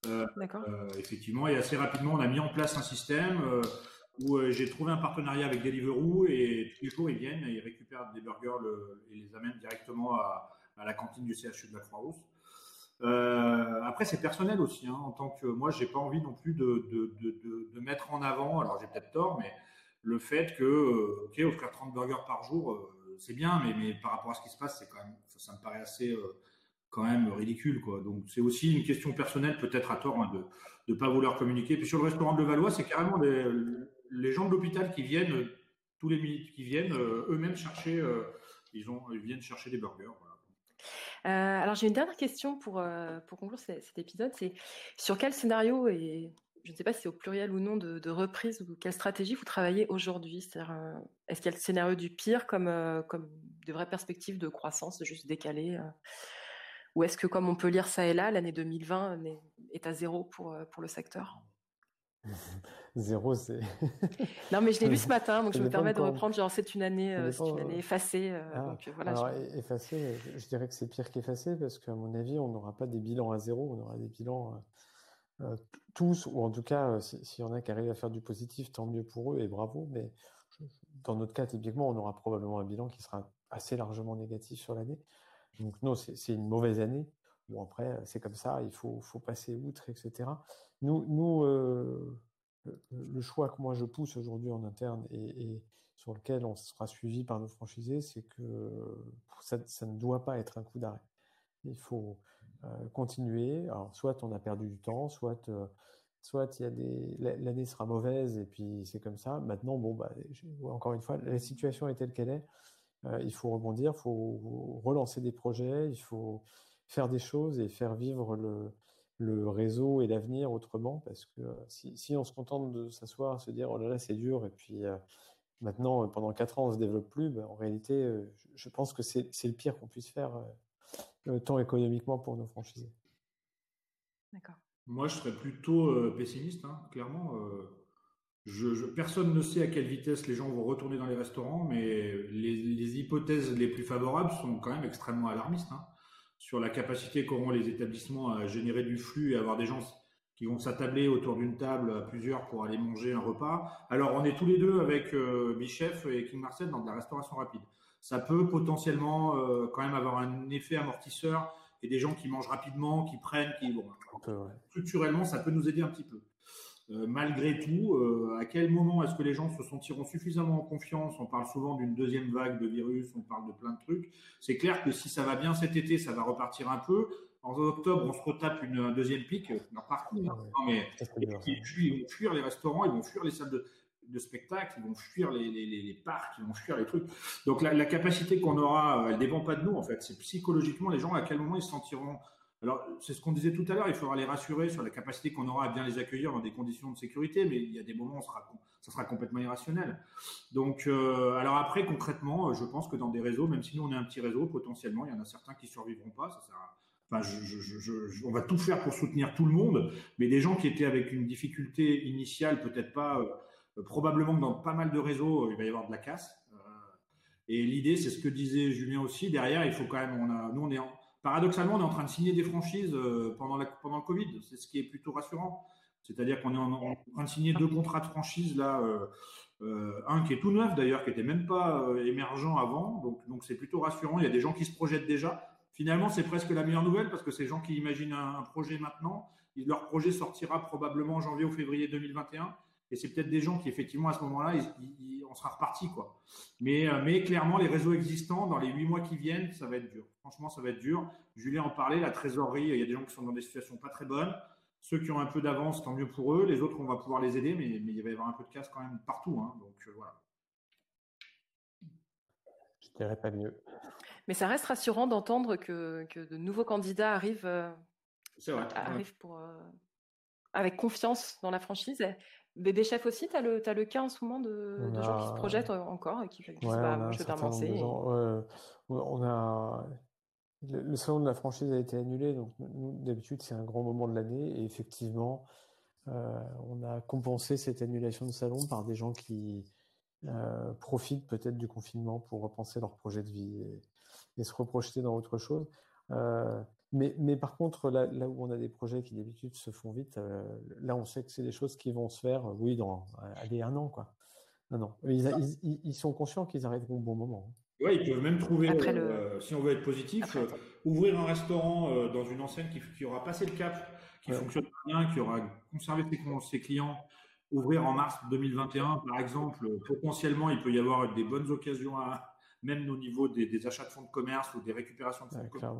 Euh, 0.07 0.27
euh, 0.37 0.87
effectivement, 0.97 1.47
et 1.47 1.55
assez 1.55 1.77
rapidement, 1.77 2.13
on 2.13 2.19
a 2.19 2.27
mis 2.27 2.39
en 2.39 2.49
place 2.49 2.77
un 2.77 2.81
système 2.81 3.41
euh, 3.41 3.61
où 4.21 4.39
j'ai 4.51 4.69
trouvé 4.69 4.91
un 4.91 4.97
partenariat 4.97 5.45
avec 5.45 5.61
Deliveroo 5.63 6.25
et 6.27 6.73
tous 6.75 6.85
les 6.85 6.89
jours, 6.89 7.09
ils 7.09 7.17
viennent, 7.17 7.43
ils 7.47 7.59
récupèrent 7.59 8.11
des 8.13 8.21
burgers 8.21 8.49
et 9.11 9.15
les 9.15 9.35
amènent 9.35 9.57
directement 9.59 10.15
à, 10.15 10.51
la 10.85 10.93
cantine 10.93 11.25
du 11.25 11.33
CHU 11.33 11.67
de 11.69 11.73
la 11.73 11.79
Croix-Rousse. 11.81 12.25
après, 13.83 14.05
c'est 14.05 14.21
personnel 14.21 14.61
aussi. 14.61 14.87
Hein, 14.87 14.93
en 14.93 15.11
tant 15.11 15.29
que 15.29 15.47
moi, 15.47 15.71
j'ai 15.71 15.85
pas 15.85 15.99
envie 15.99 16.21
non 16.21 16.33
plus 16.33 16.53
de, 16.53 17.79
mettre 17.81 18.13
en 18.13 18.21
avant. 18.21 18.61
Alors, 18.61 18.79
j'ai 18.79 18.87
peut-être 18.87 19.11
tort, 19.11 19.39
mais 19.39 19.51
le 20.03 20.19
fait 20.19 20.55
que, 20.57 21.25
ok, 21.25 21.39
offrir 21.39 21.71
30 21.71 21.93
burgers 21.93 22.23
par 22.27 22.43
jour, 22.43 22.89
c'est 23.17 23.33
bien, 23.33 23.61
mais, 23.63 23.95
par 24.01 24.11
rapport 24.11 24.31
à 24.31 24.33
ce 24.33 24.41
qui 24.41 24.49
se 24.49 24.57
passe, 24.57 24.83
ça, 25.37 25.53
me 25.53 25.61
paraît 25.61 25.81
assez, 25.81 26.15
quand 26.95 27.03
même 27.03 27.31
ridicule. 27.33 27.81
Quoi. 27.81 27.99
Donc 27.99 28.23
c'est 28.27 28.41
aussi 28.41 28.73
une 28.73 28.83
question 28.83 29.11
personnelle, 29.11 29.59
peut-être 29.59 29.91
à 29.91 29.97
tort, 29.97 30.17
hein, 30.21 30.31
de 30.33 30.93
ne 30.93 30.97
pas 30.97 31.09
vouloir 31.09 31.37
communiquer. 31.37 31.75
Puis 31.75 31.85
sur 31.85 31.99
le 31.99 32.05
restaurant 32.05 32.33
de 32.33 32.43
Valois, 32.43 32.71
c'est 32.71 32.85
carrément 32.85 33.21
les 34.11 34.31
gens 34.31 34.45
de 34.45 34.51
l'hôpital 34.51 34.91
qui 34.91 35.03
viennent, 35.03 35.49
tous 35.99 36.07
les 36.07 36.21
minutes 36.21 36.53
qui 36.53 36.63
viennent, 36.63 36.93
euh, 36.93 37.25
eux-mêmes 37.29 37.57
chercher, 37.57 37.99
euh, 37.99 38.23
ils, 38.73 38.89
ont, 38.89 39.03
ils 39.11 39.19
viennent 39.19 39.41
chercher 39.41 39.69
des 39.69 39.77
burgers. 39.77 40.05
Euh, 41.25 41.29
alors 41.29 41.75
j'ai 41.75 41.87
une 41.87 41.93
dernière 41.93 42.15
question 42.15 42.57
pour, 42.57 42.81
pour 43.27 43.39
conclure 43.39 43.59
cet, 43.59 43.97
épisode, 43.97 44.31
c'est 44.37 44.53
sur 44.95 45.17
quel 45.17 45.33
scénario, 45.33 45.89
et 45.89 46.31
je 46.63 46.71
ne 46.71 46.77
sais 46.77 46.83
pas 46.83 46.93
si 46.93 47.01
c'est 47.01 47.09
au 47.09 47.13
pluriel 47.13 47.51
ou 47.51 47.59
non, 47.59 47.75
de, 47.75 48.09
reprise 48.09 48.61
ou 48.61 48.75
quelle 48.75 48.93
stratégie 48.93 49.33
vous 49.33 49.43
travaillez 49.43 49.85
aujourd'hui? 49.89 50.41
C'est-à-dire, 50.41 50.73
est-ce 51.27 51.41
qu'il 51.41 51.51
y 51.51 51.53
a 51.53 51.57
le 51.57 51.61
scénario 51.61 51.95
du 51.95 52.09
pire 52.09 52.45
comme, 52.45 52.71
comme 53.09 53.27
de 53.65 53.73
vraies 53.73 53.89
perspectives 53.89 54.37
de 54.37 54.47
croissance, 54.47 54.99
de 54.99 55.05
juste 55.05 55.25
décaler 55.27 55.79
ou 56.95 57.03
est-ce 57.03 57.17
que, 57.17 57.27
comme 57.27 57.47
on 57.49 57.55
peut 57.55 57.67
lire 57.67 57.87
ça 57.87 58.05
et 58.05 58.13
là, 58.13 58.31
l'année 58.31 58.53
2020 58.53 59.19
est 59.71 59.85
à 59.85 59.93
zéro 59.93 60.23
pour, 60.23 60.53
euh, 60.53 60.65
pour 60.65 60.81
le 60.81 60.87
secteur? 60.87 61.41
Zéro, 62.95 63.35
c'est. 63.35 63.59
non, 64.53 64.61
mais 64.61 64.71
je 64.71 64.79
l'ai 64.79 64.87
lu 64.87 64.95
ce 64.95 65.09
matin, 65.09 65.43
donc 65.43 65.53
je 65.53 65.61
me 65.61 65.69
permets 65.69 65.93
de 65.93 65.99
reprendre. 65.99 66.33
Genre, 66.33 66.49
c'est 66.49 66.73
une 66.75 66.81
année, 66.81 67.13
euh, 67.13 67.29
c'est 67.29 67.45
une 67.45 67.59
année 67.59 67.79
effacée. 67.79 68.31
Euh, 68.31 68.41
ah, 68.53 68.61
donc, 68.61 68.89
voilà, 68.95 69.11
alors, 69.11 69.29
effacée, 69.53 70.17
je 70.37 70.47
dirais 70.47 70.65
que 70.65 70.73
c'est 70.73 70.87
pire 70.87 71.11
qu'effacée 71.11 71.57
parce 71.57 71.77
qu'à 71.77 71.93
mon 71.93 72.15
avis, 72.15 72.39
on 72.39 72.47
n'aura 72.47 72.75
pas 72.77 72.87
des 72.87 73.01
bilans 73.01 73.31
à 73.31 73.37
zéro, 73.37 73.77
on 73.77 73.81
aura 73.83 73.97
des 73.97 74.07
bilans 74.07 74.63
tous, 75.93 76.25
ou 76.25 76.41
en 76.41 76.49
tout 76.49 76.63
cas, 76.63 77.01
s'il 77.01 77.41
y 77.41 77.43
en 77.43 77.51
a 77.51 77.59
qui 77.59 77.69
arrivent 77.69 77.91
à 77.91 77.95
faire 77.95 78.09
du 78.09 78.21
positif, 78.21 78.71
tant 78.71 78.85
mieux 78.85 79.03
pour 79.03 79.33
eux 79.33 79.41
et 79.41 79.49
bravo. 79.49 79.89
Mais 79.91 80.09
dans 81.03 81.15
notre 81.15 81.33
cas, 81.33 81.45
typiquement, 81.45 81.89
on 81.89 81.97
aura 81.97 82.15
probablement 82.15 82.59
un 82.59 82.65
bilan 82.65 82.87
qui 82.87 83.01
sera 83.01 83.29
assez 83.51 83.75
largement 83.75 84.15
négatif 84.15 84.57
sur 84.57 84.73
l'année. 84.73 84.97
Donc 85.59 85.81
non, 85.81 85.95
c'est 85.95 86.33
une 86.33 86.47
mauvaise 86.47 86.79
année. 86.79 87.07
Bon 87.49 87.63
après, 87.63 87.99
c'est 88.05 88.19
comme 88.19 88.35
ça, 88.35 88.61
il 88.63 88.71
faut, 88.71 89.01
faut 89.01 89.19
passer 89.19 89.55
outre, 89.55 89.89
etc. 89.89 90.29
Nous, 90.81 91.43
euh, 91.43 92.19
le, 92.91 93.21
choix 93.21 93.49
que 93.49 93.61
moi 93.61 93.75
je 93.75 93.85
pousse 93.85 94.17
aujourd'hui 94.17 94.51
en 94.51 94.63
interne 94.63 95.05
et, 95.11 95.61
sur 95.95 96.13
lequel 96.13 96.45
on 96.45 96.55
sera 96.55 96.87
suivi 96.87 97.23
par 97.23 97.39
nos 97.39 97.47
franchisés, 97.47 98.01
c'est 98.01 98.23
que 98.23 99.03
ça, 99.41 99.57
ne 99.85 99.97
doit 99.97 100.25
pas 100.25 100.37
être 100.39 100.57
un 100.57 100.63
coup 100.63 100.79
d'arrêt. 100.79 100.99
Il 101.63 101.77
faut 101.77 102.19
continuer. 102.93 103.63
Alors, 103.69 103.95
soit 103.95 104.23
on 104.23 104.31
a 104.31 104.39
perdu 104.39 104.67
du 104.67 104.77
temps, 104.77 105.09
soit 105.09 105.49
soit 106.25 106.59
il 106.59 106.63
y 106.63 106.65
a 106.65 106.71
des 106.71 107.17
l'année 107.19 107.65
sera 107.65 107.85
mauvaise 107.85 108.39
et 108.39 108.45
puis 108.45 108.81
c'est 108.85 108.99
comme 108.99 109.17
ça. 109.17 109.39
Maintenant, 109.41 109.77
bon, 109.77 109.93
bah, 109.93 110.11
encore 110.63 110.93
une 110.93 111.01
fois, 111.01 111.17
la 111.17 111.37
situation 111.37 111.87
est 111.87 111.95
telle 111.95 112.13
qu'elle 112.13 112.29
est. 112.29 112.43
il 113.21 113.33
faut 113.33 113.49
rebondir, 113.51 113.93
il 113.95 113.99
faut 113.99 114.81
relancer 114.83 115.21
des 115.21 115.31
projets, 115.31 115.89
il 115.89 115.97
faut 115.97 116.43
faire 116.87 117.09
des 117.09 117.19
choses 117.19 117.59
et 117.59 117.69
faire 117.69 117.95
vivre 117.95 118.35
le, 118.35 118.71
le 119.19 119.47
réseau 119.49 120.01
et 120.01 120.07
l'avenir 120.07 120.51
autrement 120.51 121.01
parce 121.05 121.25
que 121.25 121.41
si, 121.67 121.95
si, 121.97 122.17
on 122.17 122.23
se 122.23 122.33
contente 122.33 122.71
de 122.71 122.89
s'asseoir, 122.89 123.41
se 123.41 123.51
dire 123.51 123.71
oh 123.71 123.77
là 123.77 123.89
là 123.89 123.99
c'est 123.99 124.15
dur 124.15 124.45
et 124.45 124.49
puis 124.49 124.81
maintenant 125.61 126.07
pendant 126.07 126.33
quatre 126.33 126.59
ans 126.59 126.67
on 126.67 126.73
se 126.73 126.77
développe 126.77 127.09
plus, 127.09 127.29
ben, 127.29 127.45
en 127.45 127.55
réalité 127.55 128.11
je, 128.55 128.69
pense 128.69 128.93
que 128.93 129.03
c'est 129.03 129.47
le 129.47 129.53
pire 129.53 129.77
qu'on 129.77 129.87
puisse 129.87 130.09
faire 130.09 130.31
tant 131.45 131.59
économiquement 131.59 132.17
pour 132.17 132.35
nos 132.37 132.47
franchisés. 132.47 132.91
D'accord. 134.33 134.55
Moi 134.87 135.07
je 135.07 135.15
serais 135.15 135.35
plutôt 135.35 136.11
pessimiste, 136.17 136.65
hein, 136.65 136.81
clairement. 136.91 137.33
Je, 138.45 138.85
personne 138.85 139.33
ne 139.33 139.41
sait 139.41 139.63
à 139.63 139.67
quelle 139.67 139.87
vitesse 139.87 140.27
les 140.27 140.35
gens 140.35 140.49
vont 140.49 140.63
retourner 140.63 140.97
dans 140.97 141.07
les 141.07 141.15
restaurants, 141.15 141.67
mais 141.67 142.13
les, 142.31 142.55
les 142.55 142.99
hypothèses 142.99 143.57
les 143.57 143.67
plus 143.67 143.83
favorables 143.83 144.31
sont 144.41 144.59
quand 144.59 144.71
même 144.71 144.83
extrêmement 144.83 145.29
alarmistes. 145.29 145.71
Hein 145.71 145.83
sur 146.45 146.59
la 146.59 146.69
capacité 146.69 147.25
qu'auront 147.25 147.49
les 147.49 147.69
établissements 147.69 148.35
à 148.35 148.45
générer 148.45 148.83
du 148.83 148.99
flux 148.99 149.33
et 149.33 149.35
avoir 149.35 149.57
des 149.57 149.65
gens 149.65 149.79
qui 150.35 150.45
vont 150.45 150.59
s'attabler 150.59 151.07
autour 151.07 151.37
d'une 151.37 151.57
table 151.57 151.91
à 151.91 152.01
plusieurs 152.01 152.45
pour 152.47 152.65
aller 152.65 152.77
manger 152.77 153.13
un 153.13 153.19
repas. 153.19 153.71
Alors, 153.89 154.13
on 154.13 154.23
est 154.25 154.35
tous 154.37 154.45
les 154.45 154.59
deux 154.59 154.79
avec 154.79 155.11
euh, 155.15 155.55
Bichef 155.57 156.05
et 156.05 156.25
King 156.25 156.41
Marcel 156.41 156.69
dans 156.69 156.81
de 156.81 156.87
la 156.87 156.93
restauration 156.93 157.37
rapide. 157.37 157.61
Ça 157.99 158.19
peut 158.19 158.47
potentiellement 158.47 159.37
euh, 159.37 159.67
quand 159.73 159.81
même 159.81 159.95
avoir 159.95 160.19
un 160.19 160.49
effet 160.51 160.75
amortisseur 160.75 161.51
et 161.81 161.87
des 161.87 161.97
gens 161.97 162.13
qui 162.13 162.27
mangent 162.27 162.49
rapidement, 162.49 163.05
qui 163.05 163.17
prennent, 163.17 163.53
qui 163.59 163.73
bon, 163.73 163.85
structurellement, 164.69 165.23
ça 165.23 165.39
peut 165.39 165.51
nous 165.51 165.67
aider 165.67 165.81
un 165.81 165.87
petit 165.87 166.03
peu. 166.03 166.21
Euh, 166.91 167.07
malgré 167.07 167.59
tout, 167.59 167.95
euh, 167.95 168.37
à 168.39 168.45
quel 168.45 168.69
moment 168.69 169.01
est-ce 169.03 169.15
que 169.15 169.23
les 169.23 169.33
gens 169.33 169.49
se 169.49 169.63
sentiront 169.63 170.05
suffisamment 170.05 170.61
en 170.61 170.65
confiance? 170.65 171.15
On 171.19 171.25
parle 171.25 171.47
souvent 171.47 171.75
d'une 171.75 171.95
deuxième 171.95 172.31
vague 172.31 172.61
de 172.61 172.67
virus, 172.67 173.07
on 173.15 173.21
parle 173.21 173.47
de 173.47 173.53
plein 173.53 173.71
de 173.71 173.79
trucs. 173.79 174.11
C'est 174.39 174.57
clair 174.57 174.83
que 174.83 174.91
si 174.91 175.09
ça 175.09 175.23
va 175.23 175.35
bien 175.35 175.55
cet 175.55 175.75
été, 175.75 175.97
ça 175.97 176.11
va 176.11 176.21
repartir 176.21 176.69
un 176.69 176.77
peu. 176.77 177.07
En 177.41 177.55
octobre, 177.55 178.05
on 178.07 178.13
se 178.13 178.21
retape 178.21 178.61
une 178.63 178.93
deuxième 178.93 179.23
pic. 179.23 179.51
partout, 179.89 180.23
hein. 180.29 180.37
ah 180.55 180.63
mais 180.67 180.87
ils 181.17 182.01
vont 182.03 182.07
fuir 182.07 182.33
les 182.33 182.41
restaurants, 182.41 182.85
ils 182.85 182.91
vont 182.91 183.03
fuir 183.03 183.23
les 183.23 183.31
salles 183.31 183.49
de, 183.49 184.19
spectacle, 184.19 184.75
ils 184.77 184.83
vont 184.83 184.93
fuir 184.93 185.31
les, 185.31 186.01
parcs, 186.05 186.35
ils 186.37 186.45
vont 186.45 186.53
fuir 186.53 186.77
les 186.77 186.85
trucs. 186.85 187.05
Donc 187.47 187.63
la, 187.63 187.73
la 187.73 187.85
capacité 187.85 188.39
qu'on 188.39 188.57
aura, 188.59 189.07
elle 189.09 189.17
dépend 189.17 189.41
pas 189.41 189.55
de 189.55 189.63
nous 189.63 189.75
en 189.75 189.83
fait. 189.83 190.03
C'est 190.03 190.19
psychologiquement 190.19 190.89
les 190.91 190.99
gens 190.99 191.13
à 191.13 191.21
quel 191.21 191.39
moment 191.39 191.55
ils 191.55 191.63
se 191.63 191.69
sentiront 191.69 192.19
alors, 192.65 192.83
c'est 192.99 193.13
ce 193.13 193.21
qu'on 193.21 193.31
disait 193.31 193.53
tout 193.53 193.63
à 193.69 193.75
l'heure, 193.75 193.87
il 193.87 193.93
faudra 193.93 194.15
les 194.15 194.25
rassurer 194.25 194.69
sur 194.69 194.81
la 194.81 194.89
capacité 194.89 195.31
qu'on 195.31 195.47
aura 195.47 195.65
à 195.65 195.69
bien 195.69 195.85
les 195.85 195.99
accueillir 195.99 196.31
dans 196.31 196.39
des 196.39 196.51
conditions 196.51 196.89
de 196.89 196.97
sécurité, 196.97 197.45
mais 197.45 197.57
il 197.57 197.69
y 197.69 197.77
a 197.77 197.83
des 197.83 197.93
moments 197.93 198.17
où 198.17 198.23
ça 198.81 198.91
sera 198.91 199.03
complètement 199.03 199.39
irrationnel. 199.39 199.99
Donc, 200.51 200.87
euh, 200.87 201.35
alors 201.35 201.57
après, 201.57 201.85
concrètement, 201.85 202.49
euh, 202.49 202.53
je 202.53 202.65
pense 202.65 202.87
que 202.87 202.95
dans 202.95 203.09
des 203.09 203.21
réseaux, 203.21 203.47
même 203.47 203.61
si 203.61 203.77
nous 203.77 203.83
on 203.83 203.91
est 203.91 203.95
un 203.95 204.03
petit 204.03 204.19
réseau, 204.19 204.47
potentiellement, 204.47 205.05
il 205.05 205.13
y 205.13 205.15
en 205.15 205.19
a 205.19 205.25
certains 205.25 205.53
qui 205.53 205.67
survivront 205.67 206.09
pas. 206.09 206.31
Ça 206.31 206.39
enfin, 207.11 207.29
on 208.25 208.31
va 208.31 208.41
tout 208.41 208.57
faire 208.57 208.81
pour 208.81 208.93
soutenir 208.93 209.35
tout 209.35 209.45
le 209.45 209.53
monde, 209.53 209.93
mais 210.17 210.27
des 210.27 210.41
gens 210.41 210.55
qui 210.55 210.67
étaient 210.67 210.85
avec 210.85 211.11
une 211.11 211.27
difficulté 211.27 212.03
initiale, 212.07 212.63
peut-être 212.63 212.93
pas, 212.93 213.19
euh, 213.19 213.83
probablement 213.83 214.33
dans 214.33 214.55
pas 214.55 214.73
mal 214.73 214.91
de 214.91 214.97
réseaux, 214.97 215.51
il 215.51 215.55
va 215.55 215.65
y 215.65 215.67
avoir 215.67 215.85
de 215.85 215.91
la 215.91 215.99
casse. 215.99 216.35
et 217.47 217.61
l'idée, 217.61 217.95
c'est 217.95 218.09
ce 218.09 218.19
que 218.19 218.27
disait 218.27 218.71
Julien 218.71 219.01
aussi. 219.01 219.29
Derrière, 219.29 219.63
il 219.67 219.71
faut 219.71 219.85
quand 219.85 219.97
même, 219.97 220.19
on 220.19 220.31
a, 220.31 220.51
nous 220.51 220.61
on 220.61 220.71
est 220.71 220.79
en, 220.79 220.91
paradoxalement, 221.25 221.73
on 221.73 221.79
est 221.79 221.83
en 221.83 221.89
train 221.89 222.03
de 222.03 222.09
signer 222.09 222.33
des 222.33 222.43
franchises 222.43 222.93
euh, 222.93 223.35
pendant, 223.39 223.57
le 223.57 224.01
Covid. 224.05 224.41
C'est 224.47 224.57
ce 224.57 224.67
qui 224.67 224.77
est 224.77 224.83
plutôt 224.83 225.11
rassurant. 225.11 225.65
C'est-à-dire 226.03 226.39
qu'on 226.39 226.53
est 226.53 226.57
en, 226.57 226.95
train 227.15 227.23
de 227.23 227.29
signer 227.29 227.53
deux 227.53 227.67
contrats 227.67 227.99
de 227.99 228.05
franchise 228.05 228.55
là, 228.55 228.79
euh, 228.79 229.07
euh, 229.63 230.03
un 230.07 230.21
qui 230.21 230.33
est 230.33 230.39
tout 230.39 230.51
neuf 230.51 230.75
d'ailleurs, 230.75 231.03
qui 231.03 231.09
n'était 231.09 231.23
même 231.23 231.47
pas 231.47 231.83
émergent 232.05 232.55
avant. 232.59 233.01
Donc, 233.01 233.27
donc 233.27 233.43
c'est 233.43 233.55
plutôt 233.55 233.79
rassurant. 233.79 234.19
Il 234.19 234.23
y 234.23 234.27
a 234.27 234.29
des 234.29 234.39
gens 234.39 234.53
qui 234.53 234.65
se 234.65 234.75
projettent 234.75 235.07
déjà. 235.07 235.43
Finalement, 235.73 236.09
c'est 236.09 236.21
presque 236.21 236.51
la 236.51 236.63
meilleure 236.63 236.83
nouvelle 236.83 237.09
parce 237.09 237.23
que 237.23 237.31
ces 237.31 237.47
gens 237.47 237.59
qui 237.59 237.73
imaginent 237.73 238.13
un, 238.13 238.43
projet 238.43 238.77
maintenant, 238.77 239.31
leur 239.55 239.87
projet 239.87 240.11
sortira 240.11 240.67
probablement 240.67 241.15
en 241.15 241.21
janvier 241.21 241.45
ou 241.45 241.51
février 241.51 241.87
2021. 241.87 242.53
Et 242.91 242.95
c'est 242.95 243.09
peut-être 243.09 243.29
des 243.29 243.41
gens 243.41 243.57
qui, 243.57 243.69
effectivement, 243.69 244.09
à 244.09 244.13
ce 244.13 244.21
moment-là, 244.21 244.53
on 245.29 245.35
sera 245.35 245.49
reparti, 245.49 245.89
quoi. 245.89 246.21
Mais, 246.59 246.87
mais 247.03 247.23
clairement, 247.23 247.57
les 247.57 247.67
réseaux 247.67 247.93
existants, 247.93 248.47
dans 248.47 248.59
les 248.59 248.71
huit 248.71 248.85
mois 248.85 249.01
qui 249.01 249.17
viennent, 249.17 249.51
ça 249.51 249.65
va 249.65 249.77
être 249.77 249.91
dur. 249.91 250.05
Franchement, 250.19 250.49
ça 250.49 250.61
va 250.61 250.69
être 250.69 250.79
dur. 250.79 251.09
Julien 251.35 251.63
en 251.63 251.69
parlait, 251.69 251.99
la 251.99 252.11
trésorerie, 252.11 252.67
il 252.67 252.77
y 252.77 252.83
a 252.83 252.85
des 252.85 252.93
gens 252.93 253.03
qui 253.03 253.13
sont 253.13 253.23
dans 253.23 253.33
des 253.33 253.41
situations 253.41 253.77
pas 253.77 253.89
très 253.89 254.05
bonnes. 254.05 254.33
Ceux 254.81 254.99
qui 254.99 255.09
ont 255.11 255.19
un 255.19 255.25
peu 255.25 255.41
d'avance, 255.41 255.83
tant 255.83 255.93
mieux 255.93 256.07
pour 256.07 256.35
eux. 256.35 256.45
Les 256.45 256.61
autres, 256.61 256.79
on 256.79 256.85
va 256.85 256.97
pouvoir 256.97 257.19
les 257.19 257.37
aider, 257.37 257.55
mais, 257.55 257.65
il 257.65 258.03
va 258.03 258.09
y 258.09 258.13
avoir 258.13 258.27
un 258.27 258.33
peu 258.33 258.43
de 258.43 258.49
casse 258.49 258.69
quand 258.69 258.81
même 258.81 258.99
partout. 259.05 259.39
Hein. 259.41 259.55
donc 259.59 259.75
euh, 259.87 259.91
voilà. 259.95 260.13
Je 262.81 262.89
dirais 262.95 263.15
pas 263.15 263.31
mieux. 263.31 263.59
Mais 264.27 264.33
ça 264.33 264.47
reste 264.47 264.65
rassurant 264.65 265.07
d'entendre 265.07 265.55
que, 265.55 266.07
de 266.13 266.37
nouveaux 266.37 266.63
candidats 266.63 267.13
arrivent, 267.13 267.45
euh, 267.45 267.71
pour, 269.19 269.37
euh, 269.37 269.59
avec 270.53 270.77
confiance 270.77 271.39
dans 271.41 271.51
la 271.51 271.59
franchise. 271.59 272.03
Bébé 272.55 272.83
chef 272.83 273.05
aussi, 273.05 273.27
tu 273.27 273.35
as, 273.35 273.39
as, 273.39 273.73
le 273.73 273.85
cas 273.85 274.01
en 274.01 274.09
ce 274.09 274.23
moment 274.23 274.39
de, 274.39 274.89
gens 275.01 275.17
qui 275.19 275.27
se 275.27 275.33
projettent 275.33 275.69
encore 275.69 276.23
et 276.23 276.29
qui 276.29 276.41
disent 276.41 276.71
bah, 276.71 277.11
je 277.11 277.17
vais 277.17 277.25
bien 277.25 277.35
on 278.87 279.23
a 279.23 279.87
le, 280.69 280.95
salon 280.95 281.19
de 281.19 281.25
la 281.25 281.33
franchise 281.33 281.71
a 281.71 281.77
été 281.77 281.97
annulé, 281.97 282.33
donc 282.33 282.53
nous, 282.59 282.97
d'habitude, 283.03 283.41
c'est 283.41 283.55
un 283.55 283.63
grand 283.63 283.83
moment 283.83 284.07
de 284.07 284.15
l'année. 284.15 284.59
Et 284.59 284.63
effectivement, 284.63 285.45
euh, 286.07 286.39
on 286.67 286.83
a 286.83 287.01
compensé 287.01 287.57
cette 287.57 287.81
annulation 287.81 288.25
de 288.25 288.31
salon 288.31 288.65
par 288.67 288.83
des 288.83 288.95
gens 288.95 289.11
qui 289.11 289.65
euh, 290.27 290.73
profitent 290.75 291.27
peut-être 291.27 291.57
du 291.57 291.67
confinement 291.67 292.19
pour 292.19 292.41
repenser 292.41 292.79
leur 292.79 292.97
projet 292.97 293.23
de 293.23 293.29
vie 293.29 293.61
et, 294.37 294.43
se 294.43 294.53
reprojeter 294.53 295.01
dans 295.01 295.15
autre 295.15 295.37
chose. 295.37 295.67
Euh, 296.11 296.61
mais, 296.95 297.15
mais, 297.17 297.37
par 297.37 297.57
contre, 297.57 297.89
là, 297.89 298.07
là, 298.07 298.27
où 298.27 298.43
on 298.43 298.51
a 298.51 298.57
des 298.57 298.69
projets 298.69 299.03
qui 299.03 299.15
d'habitude 299.15 299.53
se 299.55 299.71
font 299.71 299.91
vite, 299.91 300.19
là, 300.81 300.95
on 300.95 301.05
sait 301.05 301.23
que 301.23 301.31
c'est 301.31 301.43
des 301.43 301.51
choses 301.51 301.77
qui 301.77 301.91
vont 301.91 302.09
se 302.09 302.19
faire, 302.19 302.43
oui, 302.59 302.75
dans 302.75 303.05
allez, 303.35 303.61
un 303.61 303.75
an, 303.75 303.89
quoi. 303.89 304.13
Un 304.71 304.81
an. 304.81 304.97
Ils, 305.03 305.79
ils 305.83 305.93
sont 305.93 306.11
conscients 306.11 306.45
qu'ils 306.45 306.65
arriveront 306.65 306.97
au 306.97 306.99
bon 306.99 307.15
moment. 307.15 307.47
Hein. 307.49 307.53
Oui, 307.81 307.99
ils 307.99 308.09
peuvent 308.09 308.23
même 308.23 308.39
trouver, 308.39 308.69
euh, 308.69 309.39
si 309.41 309.53
on 309.53 309.59
veut 309.59 309.73
être 309.73 309.83
positif, 309.83 310.35
euh, 310.37 310.47
ouvrir 310.85 311.19
un 311.19 311.25
restaurant 311.25 311.91
euh, 311.91 312.07
dans 312.09 312.23
une 312.23 312.39
enseigne 312.39 312.69
qui, 312.97 313.03
aura 313.03 313.23
passé 313.23 313.45
le 313.45 313.51
cap, 313.51 313.99
qui 314.21 314.31
fonctionne 314.31 314.65
bien, 314.85 315.05
qui 315.11 315.19
aura 315.19 315.41
conservé 315.71 316.05
ses, 316.49 316.61
clients, 316.61 316.97
ouvrir 317.51 317.85
en 317.85 317.91
mars 317.91 318.15
2021, 318.31 319.03
par 319.05 319.19
exemple, 319.19 319.67
potentiellement, 319.87 320.49
il 320.49 320.61
peut 320.61 320.71
y 320.71 320.79
avoir 320.79 321.13
des 321.13 321.25
bonnes 321.25 321.51
occasions, 321.51 321.97
à, 321.99 322.33
même 322.63 322.89
au 322.89 322.95
niveau 322.95 323.27
des, 323.27 323.67
achats 323.67 323.83
de 323.83 323.89
fonds 323.89 324.03
de 324.03 324.11
commerce 324.11 324.53
ou 324.55 324.61
des 324.61 324.71
récupérations 324.71 325.25
de 325.25 325.31
fonds 325.31 325.43
de 325.43 325.49
commerce. 325.49 325.75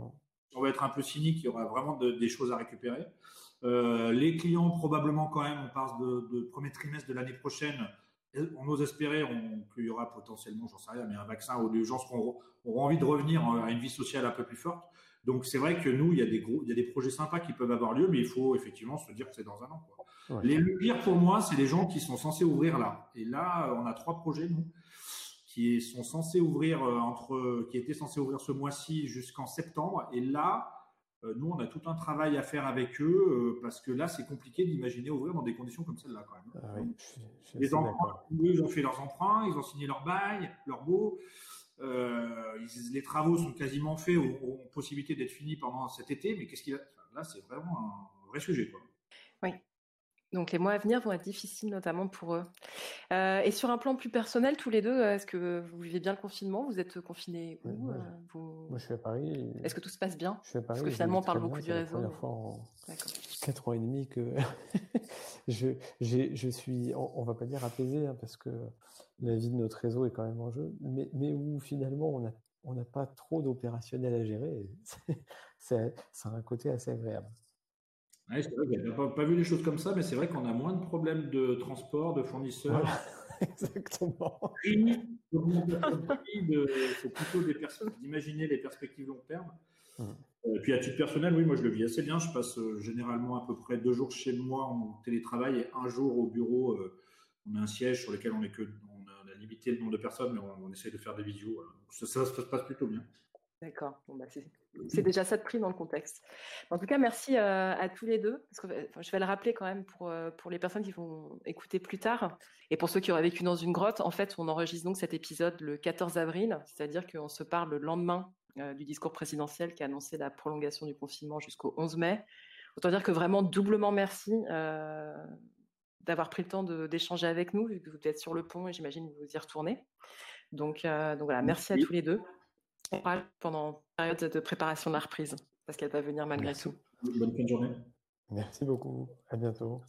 On 0.53 0.61
va 0.61 0.69
être 0.69 0.83
un 0.83 0.89
peu 0.89 1.01
cynique, 1.01 1.37
il 1.39 1.45
y 1.45 1.47
aura 1.47 1.65
vraiment 1.65 1.97
des 1.97 2.29
choses 2.29 2.51
à 2.51 2.57
récupérer. 2.57 3.05
les 3.63 4.37
clients, 4.37 4.69
probablement 4.69 5.27
quand 5.27 5.43
même, 5.43 5.57
on 5.65 5.73
passe 5.73 5.91
de, 5.99 6.29
de 6.31 6.41
premier 6.43 6.71
trimestre 6.71 7.09
de 7.09 7.13
l'année 7.13 7.33
prochaine, 7.33 7.87
on 8.57 8.67
ose 8.67 8.81
espérer 8.81 9.23
qu'il 9.73 9.85
y 9.85 9.89
aura 9.89 10.13
potentiellement, 10.13 10.67
j'en 10.67 10.77
sais 10.77 10.91
rien, 10.91 11.05
mais 11.05 11.15
un 11.15 11.25
vaccin 11.25 11.57
où 11.57 11.71
les 11.71 11.83
gens 11.83 11.99
auront 12.11 12.83
envie 12.83 12.97
de 12.97 13.05
revenir 13.05 13.43
à 13.63 13.71
une 13.71 13.79
vie 13.79 13.89
sociale 13.89 14.25
un 14.25 14.31
peu 14.31 14.43
plus 14.43 14.57
forte. 14.57 14.83
Donc 15.25 15.45
c'est 15.45 15.57
vrai 15.57 15.81
que 15.81 15.89
nous, 15.89 16.11
il 16.11 16.19
y 16.19 16.21
a 16.21 16.25
des 16.25 16.39
gros, 16.39 16.61
il 16.63 16.69
y 16.69 16.71
a 16.71 16.75
des 16.75 16.83
projets 16.83 17.09
sympas 17.09 17.39
qui 17.39 17.53
peuvent 17.53 17.71
avoir 17.71 17.93
lieu, 17.93 18.07
mais 18.07 18.19
il 18.19 18.27
faut 18.27 18.55
effectivement 18.55 18.97
se 18.97 19.11
dire 19.11 19.27
que 19.27 19.35
c'est 19.35 19.43
dans 19.43 19.63
un 19.63 19.67
an. 19.67 20.41
Les, 20.43 20.57
le 20.57 20.77
pire 20.77 20.99
pour 21.01 21.15
moi, 21.15 21.41
c'est 21.41 21.55
les 21.55 21.67
gens 21.67 21.87
qui 21.87 21.99
sont 21.99 22.17
censés 22.17 22.43
ouvrir 22.43 22.77
là. 22.77 23.09
Et 23.15 23.25
là, 23.25 23.73
on 23.79 23.85
a 23.85 23.93
trois 23.93 24.17
projets 24.17 24.47
nous 24.47 24.65
qui 25.55 25.79
sont 25.79 26.03
censés 26.03 26.41
ouvrir 26.41 26.83
euh, 26.83 26.97
entre, 26.97 27.65
qui 27.71 27.77
étaient 27.77 27.93
censés 27.93 28.19
ouvrir 28.19 28.41
ce 28.41 28.51
mois-ci 28.51 29.07
jusqu'en 29.07 29.47
septembre. 29.47 30.09
Et 30.11 30.19
là, 30.19 30.69
euh, 31.23 31.33
nous, 31.37 31.49
on 31.49 31.59
a 31.59 31.65
tout 31.65 31.81
un 31.85 31.95
travail 31.95 32.35
à 32.35 32.41
faire 32.41 32.67
avec 32.67 32.99
eux 32.99 33.55
euh, 33.55 33.59
parce 33.61 33.79
que 33.79 33.93
là, 33.93 34.09
c'est 34.09 34.27
compliqué 34.27 34.65
d'imaginer 34.65 35.09
ouvrir 35.11 35.33
dans 35.33 35.43
des 35.43 35.55
conditions 35.55 35.85
comme 35.85 35.97
celle-là 35.97 36.25
quand 36.27 36.35
même. 36.35 36.61
Ah 36.61 37.57
les 37.57 37.73
emprunts, 37.73 38.19
ils 38.31 38.61
ont 38.61 38.67
fait 38.67 38.81
leurs 38.81 38.99
emprunts, 39.01 39.47
ils 39.47 39.57
ont 39.57 39.63
signé 39.63 39.87
leur 39.87 40.03
bail, 40.03 40.51
leur 40.67 40.83
beau. 40.83 41.17
Euh, 41.79 42.57
les 42.91 43.01
travaux 43.01 43.37
sont 43.37 43.53
quasiment 43.53 43.95
faits, 43.95 44.17
ont, 44.17 44.59
possibilité 44.73 45.15
d'être 45.15 45.31
finis 45.31 45.55
pendant 45.55 45.87
cet 45.87 46.11
été, 46.11 46.35
mais 46.35 46.47
qu'est-ce 46.47 46.63
qu'il 46.63 46.75
a? 46.75 46.79
Là, 47.15 47.23
c'est 47.23 47.39
vraiment 47.47 47.79
un 47.79 48.27
vrai 48.27 48.41
sujet. 48.41 48.69
Quoi. 48.69 48.81
Oui. 49.43 49.51
Donc 50.35 50.51
les 50.51 50.59
mois 50.59 50.73
à 50.73 50.77
venir 50.77 50.99
vont 51.01 51.11
être 51.11 51.23
difficiles, 51.23 51.69
notamment 51.69 52.07
pour 52.07 52.35
eux. 52.35 52.45
Euh, 53.13 53.41
et 53.41 53.51
sur 53.51 53.69
un 53.69 53.77
plan 53.77 53.95
plus 53.95 54.09
personnel, 54.09 54.57
tous 54.57 54.69
les 54.69 54.81
deux, 54.81 55.01
est-ce 55.01 55.25
que 55.25 55.61
vous 55.61 55.79
vivez 55.79 55.99
bien 55.99 56.11
le 56.11 56.17
confinement? 56.17 56.65
Vous 56.65 56.79
êtes 56.79 56.99
confinés 56.99 57.59
où 57.63 57.69
moi, 57.69 57.95
vous... 58.33 58.67
moi, 58.69 58.77
je 58.77 58.85
suis 58.85 58.93
à 58.93 58.97
Paris. 58.97 59.53
Est-ce 59.63 59.73
que 59.73 59.79
tout 59.79 59.89
se 59.89 59.97
passe 59.97 60.17
bien? 60.17 60.39
Je 60.43 60.49
suis 60.49 60.57
à 60.59 60.61
Paris. 60.61 60.79
Parce 60.79 60.89
que 60.89 60.93
finalement, 60.93 61.19
on 61.19 61.23
parle 61.23 61.39
beaucoup 61.39 61.61
du 61.61 61.71
réseau. 61.71 61.97
C'est 61.97 62.03
la 62.03 62.09
première 62.09 62.19
fois 62.19 62.29
en 62.29 62.53
4 63.41 63.67
ans 63.67 63.73
et 63.73 63.79
demi 63.79 64.07
que 64.07 64.35
je, 65.47 65.69
je 66.01 66.49
suis, 66.49 66.93
on, 66.95 67.21
ne 67.21 67.25
va 67.25 67.33
pas 67.33 67.45
dire 67.45 67.63
apaisé, 67.63 68.05
hein, 68.05 68.15
parce 68.19 68.35
que 68.35 68.49
la 69.21 69.35
vie 69.35 69.49
de 69.49 69.55
notre 69.55 69.77
réseau 69.77 70.05
est 70.05 70.11
quand 70.11 70.25
même 70.25 70.41
en 70.41 70.51
jeu, 70.51 70.75
mais, 70.81 71.09
mais 71.13 71.33
où 71.33 71.59
finalement 71.59 72.09
on 72.09 72.19
n'a 72.19 72.33
on 72.65 72.73
n'a 72.73 72.83
pas 72.83 73.05
trop 73.05 73.41
d'opérationnel 73.41 74.13
à 74.13 74.25
gérer. 74.25 74.67
C'est 75.59 75.93
un 76.25 76.41
côté 76.41 76.69
assez 76.69 76.91
agréable. 76.91 77.29
Ouais, 78.29 78.41
c'est 78.41 78.55
vrai 78.55 78.65
pas, 78.95 79.09
pas, 79.09 79.23
vu 79.23 79.35
les 79.35 79.43
choses 79.43 79.61
comme 79.63 79.77
ça, 79.77 79.93
mais 79.95 80.01
c'est 80.01 80.15
vrai 80.15 80.27
qu'on 80.27 80.45
a 80.45 80.53
moins 80.53 80.73
de 80.73 80.83
problèmes 80.83 81.29
de 81.29 81.53
transport, 81.55 82.15
de 82.15 82.23
fournisseurs. 82.23 82.87
Exactement. 83.41 84.53
C'est 84.61 84.73
plutôt 87.13 87.41
des 87.45 87.53
personnes 87.53 87.91
d'imaginer 87.99 88.47
les 88.47 88.57
perspectives 88.57 89.07
long 89.07 89.21
terme. 89.27 89.51
Et 89.99 90.01
mmh. 90.01 90.15
euh, 90.47 90.59
puis 90.61 90.73
à 90.73 90.79
titre 90.79 90.97
personnel, 90.97 91.35
oui, 91.35 91.45
moi 91.45 91.55
je 91.55 91.63
le 91.63 91.69
vis 91.69 91.83
assez 91.83 92.01
bien. 92.01 92.17
Je 92.19 92.31
passe 92.31 92.57
euh, 92.57 92.79
généralement 92.79 93.43
à 93.43 93.47
peu 93.47 93.57
près 93.57 93.77
deux 93.77 93.93
jours 93.93 94.11
chez 94.11 94.33
moi 94.33 94.65
en 94.65 95.01
télétravail 95.03 95.59
et 95.59 95.67
un 95.75 95.89
jour 95.89 96.17
au 96.17 96.27
bureau. 96.27 96.73
Euh, 96.73 96.97
on 97.47 97.55
a 97.55 97.61
un 97.61 97.67
siège 97.67 98.03
sur 98.03 98.11
lequel 98.11 98.31
on 98.31 98.41
est 98.41 98.51
que 98.51 98.63
on 98.63 99.07
a 99.07 99.35
limité 99.35 99.71
le 99.71 99.79
nombre 99.79 99.91
de 99.91 99.97
personnes, 99.97 100.33
mais 100.33 100.39
on, 100.39 100.71
essaie 100.71 100.89
de 100.89 100.97
faire 100.97 101.15
des 101.15 101.23
visios. 101.23 101.61
Ça, 101.91 102.07
ça, 102.07 102.25
se 102.25 102.41
passe 102.41 102.65
plutôt 102.65 102.87
bien. 102.87 103.03
D'accord. 103.61 104.01
Bon, 104.07 104.15
bah 104.15 104.25
c'est 104.89 105.01
déjà 105.01 105.23
ça 105.23 105.37
de 105.37 105.43
prix 105.43 105.59
dans 105.59 105.69
le 105.69 105.73
contexte. 105.73 106.21
En 106.69 106.77
tout 106.77 106.85
cas, 106.85 106.97
merci 106.97 107.37
euh, 107.37 107.73
à 107.73 107.87
tous 107.87 108.05
les 108.05 108.17
deux. 108.17 108.45
Parce 108.49 108.59
que, 108.59 109.01
je 109.01 109.11
vais 109.11 109.19
le 109.19 109.25
rappeler 109.25 109.53
quand 109.53 109.65
même 109.65 109.85
pour, 109.85 110.09
euh, 110.09 110.29
pour 110.31 110.51
les 110.51 110.59
personnes 110.59 110.83
qui 110.83 110.91
vont 110.91 111.39
écouter 111.45 111.79
plus 111.79 111.97
tard. 111.97 112.37
Et 112.69 112.77
pour 112.77 112.89
ceux 112.89 112.99
qui 112.99 113.11
auraient 113.11 113.21
vécu 113.21 113.43
dans 113.43 113.55
une 113.55 113.71
grotte, 113.71 114.01
en 114.01 114.11
fait, 114.11 114.35
on 114.37 114.47
enregistre 114.49 114.85
donc 114.85 114.97
cet 114.97 115.13
épisode 115.13 115.59
le 115.61 115.77
14 115.77 116.17
avril, 116.17 116.59
c'est-à-dire 116.65 117.07
qu'on 117.07 117.29
se 117.29 117.43
parle 117.43 117.69
le 117.69 117.77
lendemain 117.77 118.31
euh, 118.59 118.73
du 118.73 118.83
discours 118.83 119.13
présidentiel 119.13 119.73
qui 119.73 119.83
a 119.83 119.85
annoncé 119.85 120.17
la 120.17 120.29
prolongation 120.29 120.85
du 120.85 120.95
confinement 120.95 121.39
jusqu'au 121.39 121.73
11 121.77 121.95
mai. 121.97 122.25
Autant 122.75 122.89
dire 122.89 123.03
que 123.03 123.11
vraiment 123.11 123.41
doublement 123.41 123.93
merci 123.93 124.33
d'avoir 126.01 126.29
pris 126.29 126.43
le 126.43 126.49
temps 126.49 126.63
d'échanger 126.63 127.25
avec 127.25 127.53
nous, 127.53 127.67
vu 127.67 127.81
que 127.81 127.89
vous 127.89 128.05
êtes 128.05 128.19
sur 128.19 128.33
le 128.33 128.45
pont 128.45 128.67
et 128.67 128.73
j'imagine 128.73 129.09
que 129.09 129.15
vous 129.17 129.31
y 129.33 129.37
retournez. 129.37 129.81
Donc, 130.51 130.83
donc 130.83 131.21
voilà, 131.23 131.41
merci 131.41 131.71
à 131.71 131.77
tous 131.77 131.93
les 131.93 132.01
deux 132.01 132.19
pendant 133.39 133.83
la 133.97 134.13
période 134.13 134.31
de 134.31 134.39
préparation 134.39 134.89
de 134.91 134.95
la 134.95 134.99
reprise, 134.99 135.35
parce 135.65 135.77
qu'elle 135.77 135.91
va 135.91 136.01
venir 136.01 136.25
malgré 136.25 136.53
tout. 136.53 136.73
Bonne 137.03 137.35
fin 137.35 137.43
de 137.43 137.47
journée. 137.47 137.75
Merci 138.31 138.65
beaucoup. 138.65 139.07
À 139.29 139.37
bientôt. 139.37 139.81